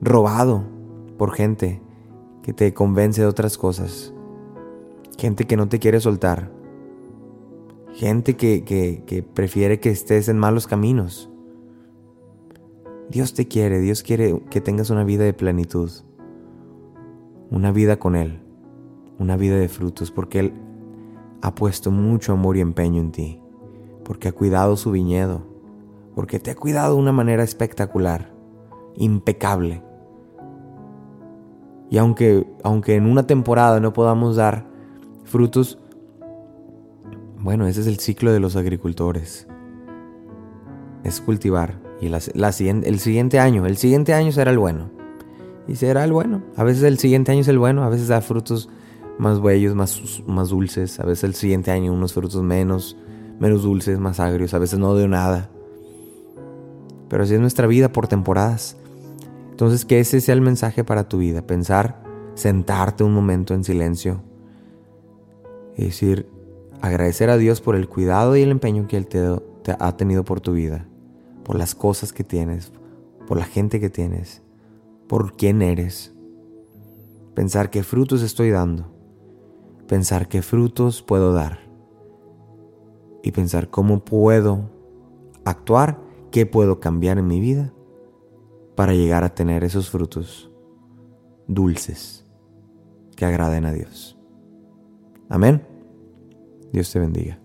robado 0.00 0.64
por 1.18 1.34
gente 1.34 1.82
que 2.42 2.54
te 2.54 2.72
convence 2.72 3.20
de 3.20 3.26
otras 3.26 3.58
cosas. 3.58 4.14
Gente 5.18 5.46
que 5.46 5.58
no 5.58 5.68
te 5.68 5.78
quiere 5.78 6.00
soltar. 6.00 6.61
Gente 7.94 8.36
que, 8.36 8.64
que 8.64 9.22
prefiere 9.22 9.80
que 9.80 9.90
estés 9.90 10.28
en 10.28 10.38
malos 10.38 10.66
caminos. 10.66 11.30
Dios 13.10 13.34
te 13.34 13.46
quiere, 13.46 13.80
Dios 13.80 14.02
quiere 14.02 14.42
que 14.50 14.60
tengas 14.60 14.90
una 14.90 15.04
vida 15.04 15.24
de 15.24 15.34
plenitud 15.34 15.90
una 17.52 17.70
vida 17.70 17.98
con 17.98 18.16
Él, 18.16 18.40
una 19.18 19.36
vida 19.36 19.56
de 19.56 19.68
frutos, 19.68 20.10
porque 20.10 20.38
Él 20.40 20.54
ha 21.42 21.54
puesto 21.54 21.90
mucho 21.90 22.32
amor 22.32 22.56
y 22.56 22.60
empeño 22.60 23.02
en 23.02 23.12
ti, 23.12 23.42
porque 24.04 24.28
ha 24.28 24.32
cuidado 24.32 24.74
su 24.76 24.90
viñedo, 24.90 25.42
porque 26.14 26.40
te 26.40 26.50
ha 26.50 26.54
cuidado 26.54 26.94
de 26.94 27.00
una 27.02 27.12
manera 27.12 27.42
espectacular, 27.42 28.32
impecable. 28.96 29.82
Y 31.90 31.98
aunque, 31.98 32.50
aunque 32.64 32.96
en 32.96 33.04
una 33.04 33.26
temporada 33.26 33.80
no 33.80 33.92
podamos 33.92 34.36
dar 34.36 34.66
frutos, 35.24 35.78
bueno, 37.42 37.66
ese 37.66 37.80
es 37.80 37.86
el 37.86 37.98
ciclo 37.98 38.32
de 38.32 38.40
los 38.40 38.56
agricultores. 38.56 39.46
Es 41.04 41.20
cultivar. 41.20 41.80
Y 42.00 42.06
el 42.06 43.00
siguiente 43.00 43.38
año, 43.38 43.66
el 43.66 43.76
siguiente 43.76 44.14
año 44.14 44.32
será 44.32 44.50
el 44.50 44.58
bueno 44.58 44.90
y 45.66 45.76
será 45.76 46.04
el 46.04 46.12
bueno. 46.12 46.42
A 46.56 46.64
veces 46.64 46.82
el 46.84 46.98
siguiente 46.98 47.32
año 47.32 47.40
es 47.40 47.48
el 47.48 47.58
bueno, 47.58 47.84
a 47.84 47.88
veces 47.88 48.08
da 48.08 48.20
frutos 48.20 48.68
más 49.18 49.40
bellos, 49.40 49.74
más, 49.74 50.22
más 50.26 50.48
dulces, 50.48 50.98
a 51.00 51.04
veces 51.04 51.24
el 51.24 51.34
siguiente 51.34 51.70
año 51.70 51.92
unos 51.92 52.12
frutos 52.12 52.42
menos, 52.42 52.96
menos 53.38 53.62
dulces, 53.62 53.98
más 53.98 54.20
agrios, 54.20 54.54
a 54.54 54.58
veces 54.58 54.78
no 54.78 54.94
de 54.94 55.08
nada. 55.08 55.50
Pero 57.08 57.24
así 57.24 57.34
es 57.34 57.40
nuestra 57.40 57.66
vida 57.66 57.92
por 57.92 58.08
temporadas. 58.08 58.76
Entonces 59.50 59.84
que 59.84 60.00
ese 60.00 60.20
sea 60.20 60.34
el 60.34 60.40
mensaje 60.40 60.82
para 60.82 61.08
tu 61.08 61.18
vida, 61.18 61.46
pensar, 61.46 62.02
sentarte 62.34 63.04
un 63.04 63.12
momento 63.12 63.54
en 63.54 63.64
silencio 63.64 64.22
y 65.76 65.84
decir, 65.84 66.26
agradecer 66.82 67.30
a 67.30 67.38
Dios 67.38 67.60
por 67.60 67.76
el 67.76 67.88
cuidado 67.88 68.36
y 68.36 68.42
el 68.42 68.50
empeño 68.50 68.86
que 68.88 68.96
Él 68.96 69.06
te 69.06 69.76
ha 69.78 69.96
tenido 69.96 70.24
por 70.24 70.40
tu 70.40 70.52
vida, 70.52 70.86
por 71.44 71.56
las 71.56 71.74
cosas 71.74 72.12
que 72.12 72.24
tienes, 72.24 72.72
por 73.26 73.38
la 73.38 73.44
gente 73.44 73.80
que 73.80 73.88
tienes, 73.88 74.42
por 75.08 75.36
quién 75.36 75.62
eres. 75.62 76.12
Pensar 77.34 77.70
qué 77.70 77.82
frutos 77.82 78.22
estoy 78.22 78.50
dando. 78.50 78.92
Pensar 79.86 80.28
qué 80.28 80.42
frutos 80.42 81.02
puedo 81.02 81.32
dar. 81.32 81.60
Y 83.22 83.30
pensar 83.30 83.70
cómo 83.70 84.04
puedo 84.04 84.70
actuar, 85.44 86.00
qué 86.30 86.46
puedo 86.46 86.80
cambiar 86.80 87.18
en 87.18 87.26
mi 87.26 87.40
vida 87.40 87.72
para 88.74 88.94
llegar 88.94 89.22
a 89.22 89.34
tener 89.34 89.64
esos 89.64 89.88
frutos 89.88 90.50
dulces 91.46 92.26
que 93.16 93.24
agraden 93.24 93.66
a 93.66 93.72
Dios. 93.72 94.18
Amén. 95.28 95.71
Dios 96.72 96.90
te 96.90 96.98
bendiga. 96.98 97.41